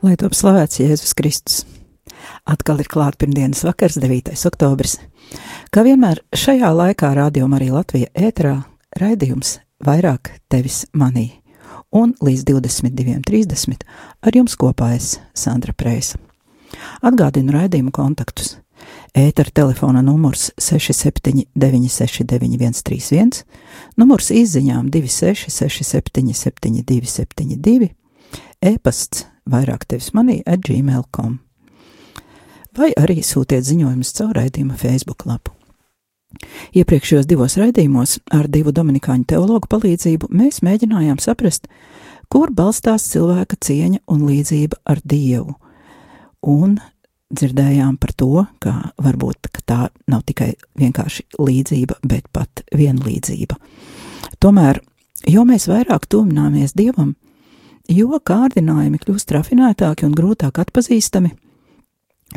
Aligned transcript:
Lai 0.00 0.14
top 0.16 0.32
slavēts 0.32 0.78
Jēzus 0.80 1.10
Kristus. 1.12 1.68
Atkal 2.48 2.80
ir 2.80 2.88
klāta 2.88 3.20
pirmdienas 3.20 3.60
vakars, 3.66 3.98
9. 4.00 4.32
oktobris. 4.48 4.96
Kā 5.68 5.84
vienmēr 5.84 6.24
šajā 6.32 6.72
laikā 6.72 7.12
rādījumā 7.18 7.58
arī 7.58 7.68
Latvija 7.74 8.08
ēterā 8.16 8.64
raidījums 8.96 9.60
vairāk 9.84 10.40
tevis 10.48 10.88
manī. 10.96 11.44
Un 11.92 12.16
līdz 12.16 12.48
22.30 12.48 13.84
ar 14.24 14.32
jums 14.40 14.56
kopā 14.56 14.96
es 14.96 15.20
Sandra 15.36 15.76
Preisa. 15.76 16.16
Atgādinu 17.04 17.52
raidījumu 17.58 17.92
kontaktus. 17.92 18.56
Ētera 19.12 19.52
telefona 19.52 20.00
numurs 20.00 20.48
67969131, 20.56 23.44
numurs 24.00 24.32
izziņām 24.32 24.88
26677272, 24.94 27.92
e-pasts 28.64 29.28
vairāk 29.50 29.86
tevis 29.90 30.12
manī 30.16 30.40
at 30.46 30.64
gmail.com 30.66 31.38
vai 32.78 32.90
arī 32.98 33.20
sūtiet 33.24 33.66
ziņojumus 33.66 34.12
caur 34.16 34.36
raidījuma 34.36 34.76
Facebook 34.78 35.26
lapu. 35.28 35.54
Iepriekšējos 36.78 37.26
divos 37.26 37.56
raidījumos 37.58 38.20
ar 38.34 38.46
divu 38.50 38.70
dominikāņu 38.74 39.26
teologu 39.32 39.66
palīdzību 39.70 40.30
mēs 40.30 40.60
mēģinājām 40.62 41.18
saprast, 41.22 41.66
kur 42.30 42.52
balstās 42.54 43.08
cilvēka 43.10 43.58
cieņa 43.58 44.04
un 44.10 44.22
līdzība 44.28 44.78
ar 44.86 45.00
Dievu, 45.02 45.56
un 46.46 46.78
dzirdējām 47.34 47.96
par 47.98 48.14
to, 48.14 48.44
ka 48.62 48.92
varbūt 49.02 49.50
ka 49.50 49.64
tā 49.66 49.80
nav 50.10 50.22
tikai 50.26 50.52
vienkārši 50.78 51.26
līdzība, 51.42 51.98
bet 52.06 52.30
pat 52.32 52.62
vienlīdzība. 52.70 53.58
Tomēr, 54.38 54.78
jo 55.26 55.42
mēs 55.46 55.66
vairāk 55.70 56.06
tuvināmies 56.10 56.76
Dievam, 56.78 57.16
jo 57.90 58.18
kārdinājumi 58.24 59.02
kļūst 59.02 59.36
rafinētāki 59.36 60.06
un 60.08 60.16
grūtāk 60.16 60.62
atpazīstami, 60.62 61.34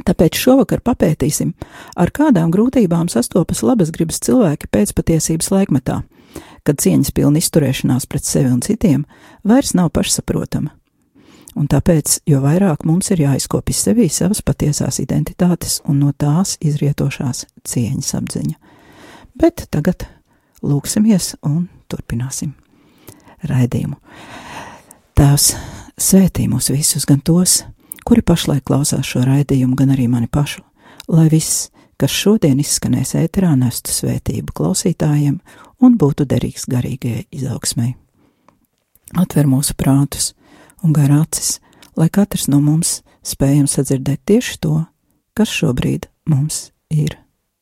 Tāpēc 0.02 0.38
šovakar 0.42 0.82
papētīsim, 0.82 1.52
ar 2.02 2.10
kādām 2.10 2.50
grūtībām 2.54 3.12
sastopas 3.14 3.62
labas 3.62 3.92
gribas 3.94 4.18
cilvēki 4.26 4.72
pēcpatiesības 4.74 5.52
laikmetā, 5.54 6.00
kad 6.66 6.80
cieņas 6.82 7.12
pilna 7.14 7.38
izturēšanās 7.38 8.08
pret 8.10 8.26
sevi 8.26 8.50
un 8.50 8.64
citiem 8.66 9.04
vairs 9.46 9.76
nav 9.78 9.92
pašsaprotama. 9.94 10.74
Un 11.54 11.68
tāpēc, 11.70 12.24
jo 12.26 12.40
vairāk 12.42 12.88
mums 12.90 13.12
ir 13.14 13.22
jāizkopja 13.22 13.76
sevī 13.78 14.08
savas 14.10 14.42
patiesās 14.42 14.98
identitātes 15.04 15.78
un 15.86 16.02
no 16.02 16.10
tās 16.18 16.56
izrietošās 16.58 17.46
cieņas 17.62 18.16
apziņa. 18.18 18.58
Bet 19.38 19.68
tagad 19.70 20.08
lūksimies 20.66 21.36
un 21.46 21.68
turpināsim 21.94 22.56
raidījumu. 23.46 24.00
Tēvs 25.14 25.52
svētī 26.02 26.48
mūs 26.50 26.72
visus, 26.74 27.04
gan 27.06 27.20
tos, 27.22 27.60
kuri 28.02 28.24
pašlaik 28.26 28.64
klausās 28.66 29.06
šo 29.06 29.22
raidījumu, 29.28 29.76
gan 29.78 29.92
arī 29.94 30.08
mani 30.10 30.26
pašu, 30.26 30.64
lai 31.14 31.28
viss, 31.30 31.68
kas 32.02 32.16
šodien 32.18 32.58
izskanēs 32.64 33.14
ēterā, 33.20 33.52
nestu 33.60 33.94
svētību 33.94 34.56
klausītājiem 34.58 35.38
un 35.86 36.00
būtu 36.02 36.26
derīgs 36.26 36.66
garīgajai 36.66 37.28
izaugsmai. 37.30 37.92
Atver 39.14 39.46
mūsu 39.46 39.78
prātus 39.78 40.32
un 40.82 40.98
gar 40.98 41.14
acis, 41.22 41.60
lai 41.94 42.10
katrs 42.10 42.50
no 42.50 42.58
mums 42.64 43.04
spējam 43.22 43.70
sadzirdēt 43.70 44.26
tieši 44.26 44.60
to, 44.66 44.80
kas 45.38 45.54
šobrīd 45.54 46.10
mums 46.26 46.72
ir 46.90 47.20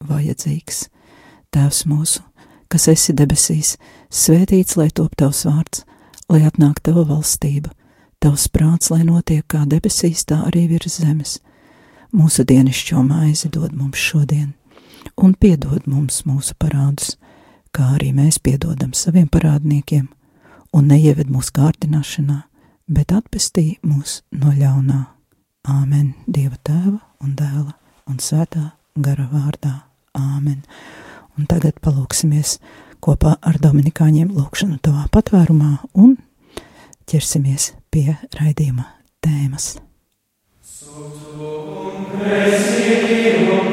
vajadzīgs. 0.07 0.85
Tēvs 1.51 1.83
mūsu, 1.91 2.23
kas 2.71 2.87
esi 2.87 3.11
debesīs, 3.11 3.75
svētīts 4.07 4.79
lai 4.79 4.87
top 4.95 5.19
tavs 5.19 5.43
vārds, 5.49 5.83
lai 6.31 6.45
atnāk 6.47 6.79
tava 6.83 7.03
valstība 7.05 7.71
Tavs 8.21 8.43
prāts, 8.53 8.91
lai 8.93 9.01
notiek 9.01 9.41
kā 9.49 9.63
debesīs, 9.65 10.27
tā 10.29 10.43
arī 10.45 10.67
virs 10.69 10.99
zemes. 11.01 11.39
Mūsu 12.13 12.43
dienascho 12.45 13.01
maizi 13.01 13.49
dod 13.49 13.71
mums 13.73 13.97
šodien, 13.97 14.51
un 15.17 15.33
piedod 15.33 15.87
mums 15.89 16.19
mūsu 16.29 16.53
parādus, 16.61 17.15
kā 17.73 17.87
arī 17.95 18.11
mēs 18.13 18.37
piedodam 18.37 18.91
saviem 18.93 19.25
parādniekiem, 19.25 20.05
un 20.69 20.91
neieved 20.93 21.33
mūsu 21.33 21.55
kārdināšanā, 21.57 22.37
bet 22.85 23.15
atpestī 23.17 23.79
mūs 23.81 24.19
no 24.37 24.53
ļaunā. 24.53 25.01
Āmen 25.65 26.13
Dieva 26.27 26.61
tēva 26.61 26.99
un 27.25 27.33
dēla 27.39 27.73
un 28.05 28.21
svētā 28.21 28.67
gara 29.01 29.25
vārdā. 29.33 29.79
Āmen. 30.13 30.61
Un 31.39 31.49
tagad 31.49 31.81
palūksimies 31.81 32.59
kopā 33.01 33.35
ar 33.41 33.57
Dominikāņiem 33.61 34.33
lūkšanu 34.37 34.79
tavā 34.85 35.07
patvērumā 35.13 35.71
un 36.01 36.17
ķersimies 37.09 37.71
pie 37.93 38.13
raidījuma 38.37 38.85
tēmas. 39.25 39.73
Sotum 40.61 42.05
presidium 42.13 43.71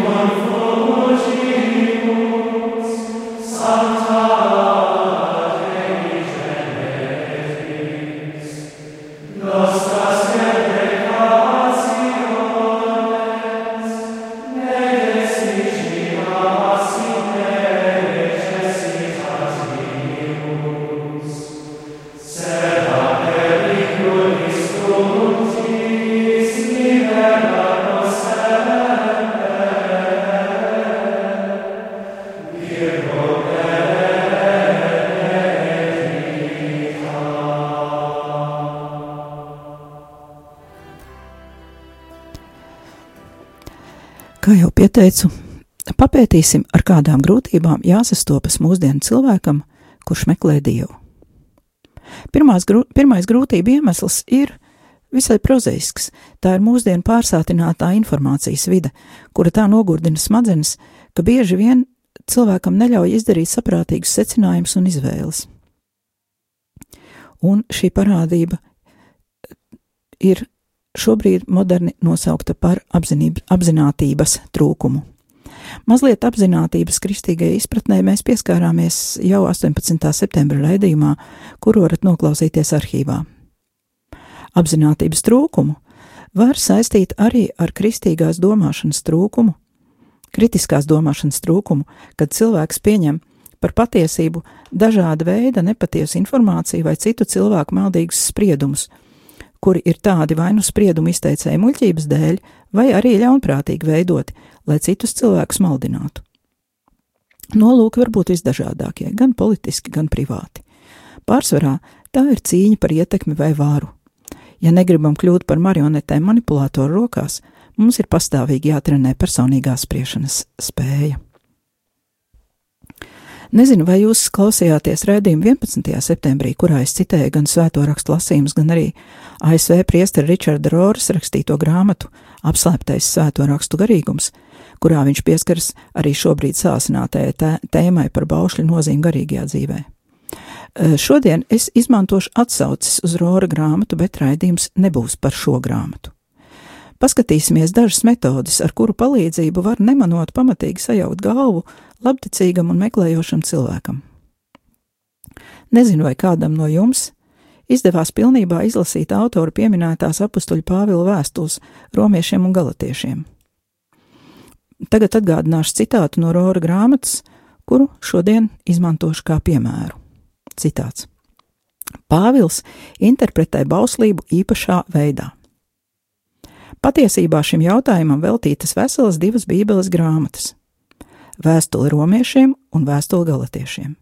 pieteicu, 45.08 45.30
papētīsim, 45.96 46.66
ar 46.74 46.82
kādām 46.84 47.22
grūtībām 47.24 47.80
jāsastopas 47.84 48.58
mūsdienu 48.60 49.00
cilvēkam, 49.00 49.62
kurš 50.04 50.26
meklē 50.28 50.60
dievu. 50.60 50.92
Pirmās, 52.32 52.64
grū, 52.68 52.84
pirmais 52.94 53.24
grūtība 53.28 53.78
iemesls 53.78 54.24
ir 54.26 54.52
visai 55.12 55.38
prozaisks. 55.38 56.10
Tā 56.40 56.56
ir 56.56 56.64
mūsdienu 56.64 57.02
pārsātinātā 57.02 57.94
informācijas 57.96 58.68
vide, 58.68 58.92
kura 59.32 59.50
tā 59.50 59.66
nogurdina 59.68 60.18
smadzenes, 60.20 60.76
ka 61.16 61.24
bieži 61.24 61.56
vien 61.56 61.86
cilvēkam 62.28 62.76
neļauj 62.76 63.16
izdarīt 63.16 63.48
saprātīgus 63.48 64.12
secinājumus 64.12 64.76
un 64.76 64.88
izvēles. 64.88 65.46
Un 67.40 67.64
šī 67.70 67.92
parādība 67.94 68.58
ir 70.20 70.44
šobrīd 70.98 71.46
moderni 71.48 71.94
nosaukta 72.04 72.54
par 72.54 72.82
apzinība, 72.94 73.44
apzinātības 73.52 74.38
trūkumu. 74.54 75.04
Mazliet 75.88 76.24
apzinātības 76.24 77.00
kristīgajai 77.04 77.58
izpratnē 77.58 78.00
mēs 78.04 78.24
pieskārāmies 78.24 79.18
jau 79.24 79.44
18. 79.48 80.12
septembra 80.16 80.60
raidījumā, 80.62 81.14
kuru 81.60 81.84
varat 81.84 82.06
noklausīties 82.06 82.72
arhīvā. 82.76 83.22
Apzinātības 84.58 85.22
trūkumu 85.26 85.76
var 86.36 86.58
saistīt 86.60 87.14
arī 87.20 87.48
ar 87.60 87.72
kristīgās 87.76 88.40
domāšanas 88.42 89.02
trūkumu, 89.06 89.54
kritiskās 90.34 90.88
domāšanas 90.88 91.40
trūkumu, 91.44 91.86
kad 92.16 92.32
cilvēks 92.36 92.80
pieņem 92.84 93.20
par 93.60 93.74
patiesību 93.76 94.42
dažāda 94.70 95.26
veida 95.26 95.64
nepatiesu 95.66 96.18
informāciju 96.20 96.86
vai 96.86 96.96
citu 97.00 97.26
cilvēku 97.28 97.74
maldīgus 97.74 98.28
spriedumus, 98.30 98.88
kuri 99.60 99.82
ir 99.84 99.98
tādi 100.02 100.36
vai 100.38 100.52
nu 100.56 100.62
spriedumu 100.64 101.12
izteicēju 101.12 101.60
muļķības 101.62 102.08
dēļ, 102.10 102.38
vai 102.74 102.88
arī 102.94 103.16
ļaunprātīgi 103.22 103.88
veidoti, 103.88 104.34
lai 104.68 104.78
citus 104.84 105.16
cilvēkus 105.18 105.60
maldinātu. 105.64 106.22
Nolūki 107.56 108.02
var 108.02 108.10
būt 108.12 108.34
visdažādākie, 108.34 109.08
gan 109.16 109.32
politiski, 109.32 109.92
gan 109.92 110.10
privāti. 110.12 110.64
Pārsvarā 111.28 111.78
tā 112.12 112.26
ir 112.32 112.42
cīņa 112.44 112.80
par 112.80 112.92
ietekmi 112.92 113.36
vai 113.38 113.54
vāru. 113.56 113.88
Ja 114.60 114.72
negribam 114.74 115.14
kļūt 115.16 115.46
par 115.48 115.60
marionetēm 115.62 116.26
manipulātoru 116.28 117.04
rokās, 117.04 117.40
mums 117.78 118.00
ir 118.02 118.10
pastāvīgi 118.10 118.74
jātrenē 118.74 119.14
personīgā 119.14 119.76
spriešanas 119.78 120.42
spēja. 120.60 121.20
Nezinu, 123.48 123.86
vai 123.88 124.02
jūs 124.02 124.26
klausījāties 124.36 125.06
redzējumu 125.08 125.46
11. 125.54 125.86
septembrī, 126.04 126.50
kurā 126.52 126.82
es 126.84 126.92
citēju 126.98 127.30
gan 127.32 127.46
svēto 127.48 127.80
rakstu 127.88 128.12
lasījumus, 128.12 128.52
gan 128.58 128.74
arī 128.74 128.90
ASV 129.40 129.86
priestera 129.88 130.28
Richarda 130.28 130.68
Roras 130.74 131.08
rakstīto 131.16 131.56
grāmatu 131.56 132.10
Apslēptais 132.44 133.08
svēto 133.08 133.46
rakstu 133.48 133.80
garīgums, 133.80 134.34
kurā 134.84 135.00
viņš 135.08 135.22
pieskaras 135.24 135.70
arī 135.96 136.12
šobrīd 136.12 136.60
sāsinātajai 136.60 137.56
tēmai 137.72 138.10
par 138.12 138.28
baušļu 138.28 138.66
nozīmi 138.68 139.06
garīgajā 139.08 139.46
dzīvē. 139.48 139.80
Šodien 141.00 141.46
es 141.48 141.70
izmantošu 141.72 142.34
atsauces 142.36 143.00
uz 143.00 143.16
Rora 143.16 143.48
grāmatu, 143.48 143.96
bet 143.96 144.20
raidījums 144.20 144.68
nebūs 144.76 145.16
par 145.16 145.32
šo 145.32 145.56
grāmatu. 145.64 146.12
Paskatīsimies 146.98 147.70
dažas 147.76 148.02
metodes, 148.02 148.58
ar 148.64 148.72
kuru 148.74 148.94
palīdzību 148.98 149.62
var 149.62 149.78
nemanot 149.78 150.32
pamatīgi 150.34 150.82
sajaukt 150.82 151.22
galvu 151.22 151.62
labticīgam 152.02 152.72
un 152.72 152.80
meklējošam 152.82 153.44
cilvēkam. 153.46 154.00
Nezinu, 155.70 156.08
vai 156.08 156.16
kādam 156.18 156.56
no 156.58 156.66
jums 156.66 157.12
izdevās 157.70 158.10
pilnībā 158.16 158.64
izlasīt 158.66 159.12
autora 159.14 159.54
pieminētās 159.54 160.22
apakstuļu 160.26 160.64
Pāvila 160.66 161.04
vēstules 161.12 161.60
romiešiem 161.94 162.48
un 162.48 162.56
galotiešiem. 162.56 163.22
Tagad 164.90 165.20
atgādināšu 165.20 165.80
citātu 165.82 166.22
no 166.22 166.32
Rora 166.34 166.62
grāmatas, 166.62 167.20
kuru 167.68 167.90
šodien 168.02 168.48
izmantošu 168.66 169.26
kā 169.26 169.38
piemēru. 169.44 169.98
Citāts. 170.58 171.06
Pāvils 172.10 172.62
interpretē 172.98 173.64
bauslību 173.68 174.26
īpašā 174.34 174.82
veidā. 174.92 175.37
Patiesībā 176.84 177.42
šim 177.42 177.64
jautājumam 177.64 178.22
veltītas 178.22 178.76
veselas 178.78 179.18
divas 179.18 179.48
Bībeles 179.48 179.90
grāmatas 179.90 180.54
vēstuli 181.44 181.90
romiešiem 181.92 182.54
un 182.74 182.86
vēstuli 182.86 183.28
galotiešiem. 183.30 183.94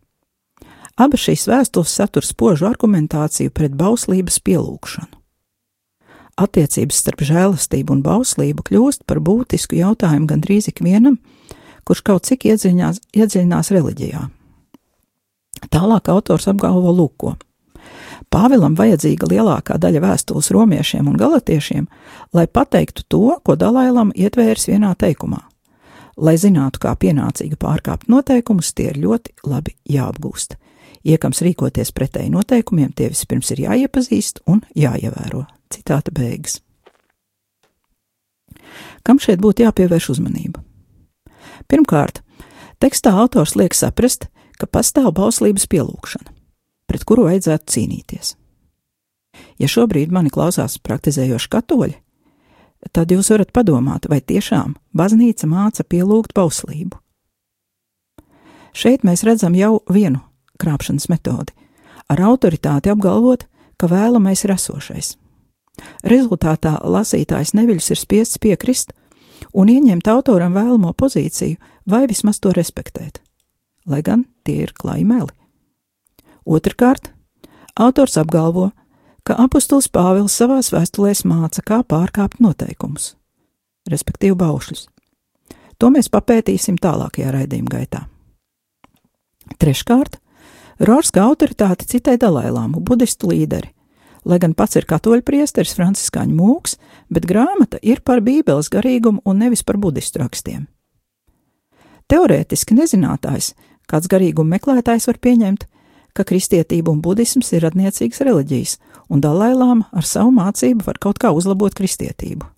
Abas 0.97 1.27
šīs 1.27 1.45
vēstules 1.51 1.93
satur 1.93 2.25
spožu 2.25 2.65
argumentāciju 2.71 3.53
pret 3.53 3.75
bauslības 3.77 4.39
pielūgšanu. 4.41 5.13
Attiecības 6.37 7.01
starp 7.01 7.23
žēlastību 7.25 7.95
un 7.97 8.03
bauslību 8.05 8.65
kļūst 8.69 9.05
par 9.09 9.21
būtisku 9.25 9.77
jautājumu 9.79 10.29
gandrīz 10.29 10.69
ikvienam, 10.73 11.17
kurš 11.89 12.03
kaut 12.05 12.29
cik 12.29 12.45
iedziļinās, 12.49 13.01
iedziļinās 13.17 13.73
reliģijā. 13.73 14.25
Tālāk 15.73 16.11
autors 16.13 16.49
apgalvo 16.53 16.93
lūko. 16.93 17.37
Pāvilam 18.33 18.77
vajadzīga 18.77 19.29
lielākā 19.31 19.79
daļa 19.81 20.03
vēstules 20.03 20.51
romiešiem 20.53 21.09
un 21.09 21.17
galotiešiem, 21.17 21.87
lai 22.37 22.47
pateiktu 22.47 23.07
to, 23.09 23.27
ko 23.43 23.57
Dalailam 23.57 24.13
ietvērs 24.15 24.69
vienā 24.69 24.95
teikumā 24.99 25.45
Lai 26.17 26.39
zinātu, 26.41 26.81
kā 26.81 26.95
pienācīgi 26.97 27.59
pārkāpt 27.61 28.09
noteikumus, 28.09 28.73
tie 28.73 28.89
ir 28.89 29.03
ļoti 29.03 29.35
labi 29.45 29.75
jāapgūst. 29.93 30.57
Iekams 31.07 31.43
rīkoties 31.45 31.93
pretēji 31.93 32.33
noteikumiem, 32.33 32.95
tie 32.97 33.11
vispirms 33.13 33.53
ir 33.53 33.67
jāiepazīst 33.67 34.41
un 34.49 34.63
jāievēro. 34.75 35.45
Citāta 35.71 36.15
beigas. 36.17 36.63
Kam 39.05 39.21
šeit 39.21 39.43
būtu 39.45 39.67
jāpievērš 39.67 40.09
uzmanība? 40.17 40.63
Pirmkārt, 41.69 42.23
tekstā 42.81 43.13
autors 43.13 43.53
liek 43.59 43.77
saprast, 43.77 44.31
ka 44.57 44.67
pastāv 44.67 45.13
bauslības 45.19 45.69
pielūgšana, 45.69 46.33
pret 46.87 47.05
kuru 47.05 47.27
vajadzētu 47.29 47.73
cīnīties. 47.73 48.35
Ja 49.61 49.69
šobrīd 49.69 50.13
mani 50.13 50.33
klausās 50.33 50.79
praktizējoši 50.81 51.51
katoļi, 51.53 51.97
tad 52.93 53.13
jūs 53.13 53.31
varat 53.33 53.53
padomāt, 53.53 54.09
vai 54.09 54.21
tiešām 54.21 54.77
baznīca 54.97 55.49
māca 55.51 55.85
pielūgt 55.85 56.35
bauslību. 56.37 56.97
Šeit 58.77 59.07
mēs 59.09 59.25
redzam 59.25 59.57
jau 59.57 59.81
vienu 59.89 60.21
krāpšanas 60.61 61.09
metodi- 61.09 61.53
ar 62.13 62.19
autoritāti 62.21 62.93
apgalvot, 62.93 63.47
ka 63.77 63.89
vēlamais 63.89 64.45
ir 64.45 64.53
esošais. 64.53 65.17
Rezultātā 66.05 66.79
lasītājs 66.81 67.53
neviļus 67.57 67.91
ir 67.91 68.01
spiests 68.01 68.39
piekrist 68.39 68.93
un 69.53 69.69
ieņemt 69.69 70.09
autoram 70.09 70.55
vēlamo 70.57 70.95
pozīciju 70.97 71.57
vai 71.87 72.07
vismaz 72.07 72.41
to 72.41 72.53
respektēt, 72.57 73.21
lai 73.87 74.03
gan 74.03 74.25
tie 74.45 74.63
ir 74.63 74.73
klaimeli. 74.73 75.33
Otrkārt, 76.47 77.11
autors 77.75 78.17
apgalvo, 78.21 78.71
ka 79.27 79.35
apustulis 79.43 79.89
Pāvils 79.91 80.37
savās 80.39 80.71
vēstulēs 80.71 81.25
māca, 81.27 81.63
kā 81.67 81.81
pārkāpt 81.83 82.39
noteikumus, 82.39 83.17
respektīvi 83.91 84.39
baušļus. 84.39 84.87
To 85.83 85.91
mēs 85.93 86.09
papētīsim 86.09 86.79
tālākajā 86.81 87.35
raidījuma 87.35 87.73
gaitā. 87.75 88.05
Treškārt, 89.59 90.21
Rors 90.87 91.11
kā 91.11 91.25
autoritāte 91.25 91.87
citē 91.89 92.19
Dalailāmu, 92.21 92.83
budistu 92.85 93.31
līderi, 93.33 93.71
lai 94.29 94.39
gan 94.43 94.53
pats 94.55 94.77
ir 94.77 94.87
katoļu 94.89 95.25
priesteris 95.25 95.75
Franciskāņu 95.77 96.37
mūks, 96.37 96.77
bet 97.09 97.27
grāmata 97.29 97.81
ir 97.83 98.03
par 98.05 98.21
bībeles 98.21 98.69
garīgumu 98.73 99.23
un 99.25 99.41
nevis 99.41 99.65
par 99.65 99.79
budistu 99.81 100.21
rakstiem. 100.21 100.67
Teorētiski 102.07 102.77
nezinātājs, 102.77 103.55
kāds 103.89 104.11
garīguma 104.11 104.57
meklētājs 104.57 105.09
var 105.09 105.19
pieņemt, 105.19 105.65
ka 106.17 106.25
kristietība 106.27 106.93
un 106.93 107.03
budisms 107.05 107.53
ir 107.53 107.67
radniecīgas 107.67 108.23
reliģijas, 108.25 108.77
un 109.13 109.23
Dalailām 109.25 109.87
ar 109.93 110.07
savu 110.09 110.33
mācību 110.35 110.87
var 110.89 111.01
kaut 111.03 111.21
kā 111.23 111.33
uzlabot 111.37 111.77
kristietību. 111.77 112.49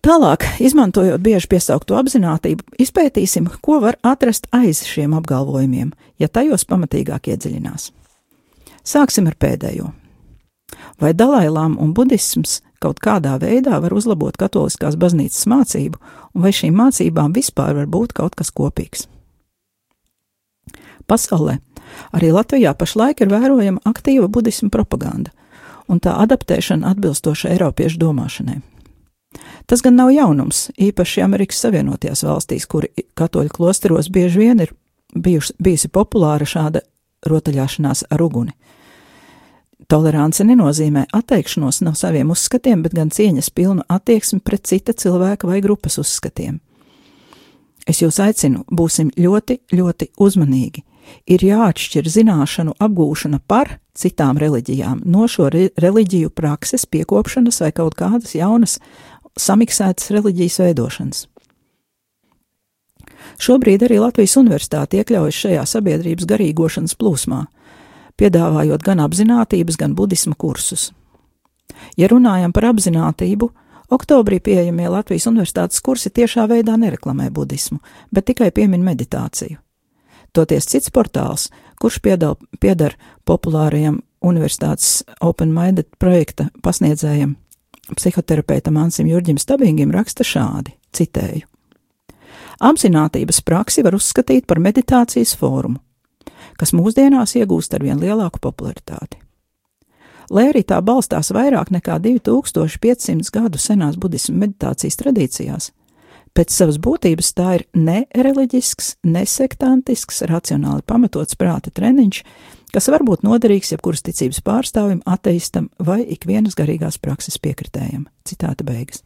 Tālāk, 0.00 0.46
izmantojot 0.64 1.20
bieži 1.20 1.48
piesaukto 1.52 1.98
apziņotību, 2.00 2.78
izpētīsim, 2.80 3.50
ko 3.60 3.82
var 3.82 3.98
atrast 4.00 4.48
aiz 4.56 4.80
šiem 4.88 5.12
apgalvojumiem, 5.18 5.90
ja 6.16 6.28
tajos 6.32 6.64
pamatīgāk 6.64 7.28
iedziļinās. 7.34 7.90
Sāksim 8.80 9.28
ar 9.28 9.36
pēdējo. 9.36 9.90
Vai 11.00 11.12
Dalailām 11.12 11.76
un 11.76 11.92
budisms 11.92 12.62
kaut 12.80 13.00
kādā 13.04 13.36
veidā 13.42 13.76
var 13.84 13.92
uzlabot 13.92 14.40
katoliskās 14.40 14.96
baznīcas 14.96 15.44
mācību, 15.52 16.00
un 16.32 16.48
vai 16.48 16.56
šīm 16.56 16.80
mācībām 16.80 17.36
vispār 17.36 17.76
var 17.76 17.90
būt 17.92 18.16
kaut 18.16 18.40
kas 18.40 18.48
kopīgs? 18.56 19.04
Pasaulē 21.10 21.58
arī 22.14 22.30
Latvijā 22.34 22.72
pašlaik 22.78 23.20
ir 23.24 23.32
vērojama 23.32 23.82
aktīva 23.90 24.30
budismu 24.30 24.70
propaganda 24.70 25.34
un 25.90 25.98
tā 25.98 26.14
adaptēšana 26.22 26.92
atbilstoši 26.94 27.50
Eiropiešu 27.50 27.98
domāšanai. 27.98 28.60
Tas 29.66 29.82
gan 29.82 29.96
nav 29.98 30.10
jaunums, 30.14 30.68
īpaši 30.78 31.22
Amerikas 31.22 31.60
Savienotajās 31.62 32.22
valstīs, 32.26 32.66
kur 32.70 32.86
katoļu 33.18 33.52
klosteros 33.54 34.10
bieži 34.10 34.38
vien 34.38 34.62
ir 34.62 34.72
bijuši, 35.14 35.54
bijusi 35.62 35.90
populāra 35.90 36.46
šāda 36.46 36.82
rotaļāšanās 37.26 38.06
ar 38.10 38.22
uguni. 38.22 38.54
Tolerance 39.90 40.44
nenozīmē 40.46 41.08
atteikšanos 41.14 41.80
no 41.82 41.94
saviem 41.98 42.30
uzskatiem, 42.30 42.82
bet 42.82 42.94
gan 42.94 43.10
cieņas 43.10 43.50
pilnu 43.50 43.86
attieksmi 43.90 44.38
pret 44.46 44.66
cita 44.70 44.94
cilvēka 44.94 45.48
vai 45.50 45.58
grupas 45.64 45.98
uzskatiem. 45.98 46.60
Es 47.88 48.02
jūs 48.02 48.20
aicinu, 48.22 48.62
būsim 48.70 49.10
ļoti, 49.18 49.58
ļoti 49.74 50.12
uzmanīgi, 50.20 50.84
ir 51.30 51.44
jāatšķir 51.44 52.08
zināšanu 52.08 52.74
apgūšana 52.80 53.40
par 53.46 53.78
citām 53.96 54.38
reliģijām 54.40 55.02
no 55.04 55.26
šo 55.28 55.50
re 55.52 55.68
reliģiju 55.80 56.32
prakses 56.34 56.86
piekopšanas 56.86 57.60
vai 57.64 57.72
kaut 57.76 57.96
kādas 57.98 58.34
jaunas 58.34 58.78
samiksētas 59.38 60.10
reliģijas 60.14 60.58
veidošanas. 60.64 61.26
Šobrīd 63.40 63.84
arī 63.86 64.00
Latvijas 64.00 64.36
Universitāte 64.40 65.00
iekļaujas 65.00 65.40
šajā 65.44 65.64
sabiedrības 65.68 66.28
garīgošanas 66.28 66.96
plūsmā, 67.00 67.44
piedāvājot 68.20 68.84
gan 68.84 69.04
apziņotības, 69.06 69.78
gan 69.80 69.94
budisma 69.96 70.36
kursus. 70.36 70.90
Ja 71.96 72.10
runājam 72.10 72.52
par 72.52 72.68
apziņotību, 72.72 73.48
oktobrī 73.96 74.40
pieejamie 74.44 74.88
Latvijas 74.92 75.28
Universitātes 75.30 75.80
kursi 75.84 76.12
tiešā 76.12 76.46
veidā 76.50 76.76
nereklamē 76.80 77.30
budismu, 77.32 77.80
bet 78.12 78.28
tikai 78.32 78.50
piemin 78.52 78.84
meditāciju. 78.84 79.60
Toties 80.32 80.68
cits 80.70 80.92
portāls, 80.94 81.48
kurš 81.80 81.98
piedal, 82.04 82.36
piedar 82.60 82.94
populārajam 83.26 84.00
universitātes 84.22 85.00
Open 85.20 85.54
Minded 85.54 85.88
projekta 85.98 86.50
pasniedzējam, 86.62 87.34
psihoterapeitam 87.96 88.76
Ansim 88.78 89.08
Jurģim 89.10 89.40
Stabingim, 89.40 89.90
raksta 89.94 90.26
šādi, 90.26 90.76
citēju. 90.94 91.46
Apzinātības 92.60 93.40
praksi 93.40 93.82
var 93.82 93.96
uzskatīt 93.96 94.46
par 94.46 94.60
meditācijas 94.60 95.32
fórumu, 95.40 95.80
kas 96.60 96.74
mūsdienās 96.76 97.34
iegūst 97.40 97.74
ar 97.74 97.86
vien 97.86 98.00
lielāku 98.02 98.42
popularitāti. 98.44 99.16
Lai 100.30 100.44
arī 100.52 100.62
tā 100.62 100.76
balstās 100.84 101.32
vairāk 101.34 101.72
nekā 101.74 101.96
2500 102.04 103.32
gadu 103.34 103.58
senās 103.58 103.96
budismu 103.98 104.36
meditācijas 104.44 105.00
tradīcijās, 105.00 105.70
Pēc 106.36 106.54
savas 106.54 106.78
būtības 106.78 107.32
tā 107.34 107.56
ir 107.58 107.66
nereliģisks, 107.74 108.94
nesektantisks, 109.02 110.22
racionāli 110.30 110.84
pamatots 110.86 111.36
prāta 111.38 111.72
treniņš, 111.74 112.22
kas 112.74 112.88
var 112.92 113.04
būt 113.06 113.24
noderīgs 113.26 113.72
jebkuras 113.74 114.04
ticības 114.06 114.42
pārstāvim, 114.46 115.00
ateistam 115.10 115.68
vai 115.82 116.00
ikvienas 116.06 116.54
garīgās 116.58 117.00
prakses 117.02 117.40
piekritējam. 117.42 118.06
Citāta 118.26 118.66
beigas. 118.66 119.02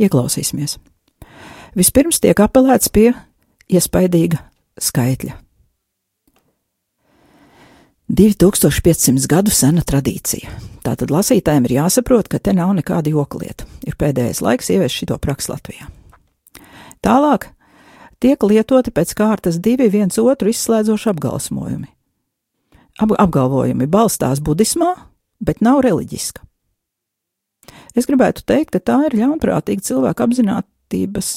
Ieklausīsimies. 0.00 0.78
Vispirms 1.78 2.18
tiek 2.22 2.40
apelēts 2.42 2.90
pie 2.90 3.12
iespaidīga 3.70 4.42
skaitļa. 4.82 5.36
2500 8.10 9.28
gadu 9.30 9.52
sena 9.54 9.84
tradīcija. 9.86 10.50
Tātad 10.82 11.12
lasītājiem 11.14 11.68
ir 11.68 11.76
jāsaprot, 11.76 12.26
ka 12.26 12.40
te 12.42 12.50
nav 12.56 12.72
nekāda 12.74 13.12
joklieta. 13.12 13.68
Ir 13.86 13.94
pēdējais 14.00 14.40
laiks 14.42 14.70
ieviest 14.74 14.98
šito 14.98 15.18
praksu 15.22 15.52
Latvijā. 15.52 15.86
Tālāk 17.06 17.46
tiek 18.18 18.42
lietoti 18.42 18.90
pēc 18.90 19.14
kārtas 19.14 19.60
divi 19.62 19.86
viens 19.92 20.18
otru 20.18 20.50
izslēdzoši 20.50 21.12
apgalvojumi. 21.12 21.86
Ap 23.00 23.14
apgalvojumi 23.14 23.86
balstās 23.86 24.42
budismā, 24.42 24.90
bet 25.38 25.62
nav 25.62 25.84
reliģiska. 25.86 26.42
Es 27.94 28.10
gribētu 28.10 28.42
teikt, 28.42 28.74
ka 28.74 28.82
tā 28.82 28.98
ir 29.06 29.20
ļaunprātīga 29.22 29.86
cilvēka 29.86 30.26
apziņotības 30.26 31.32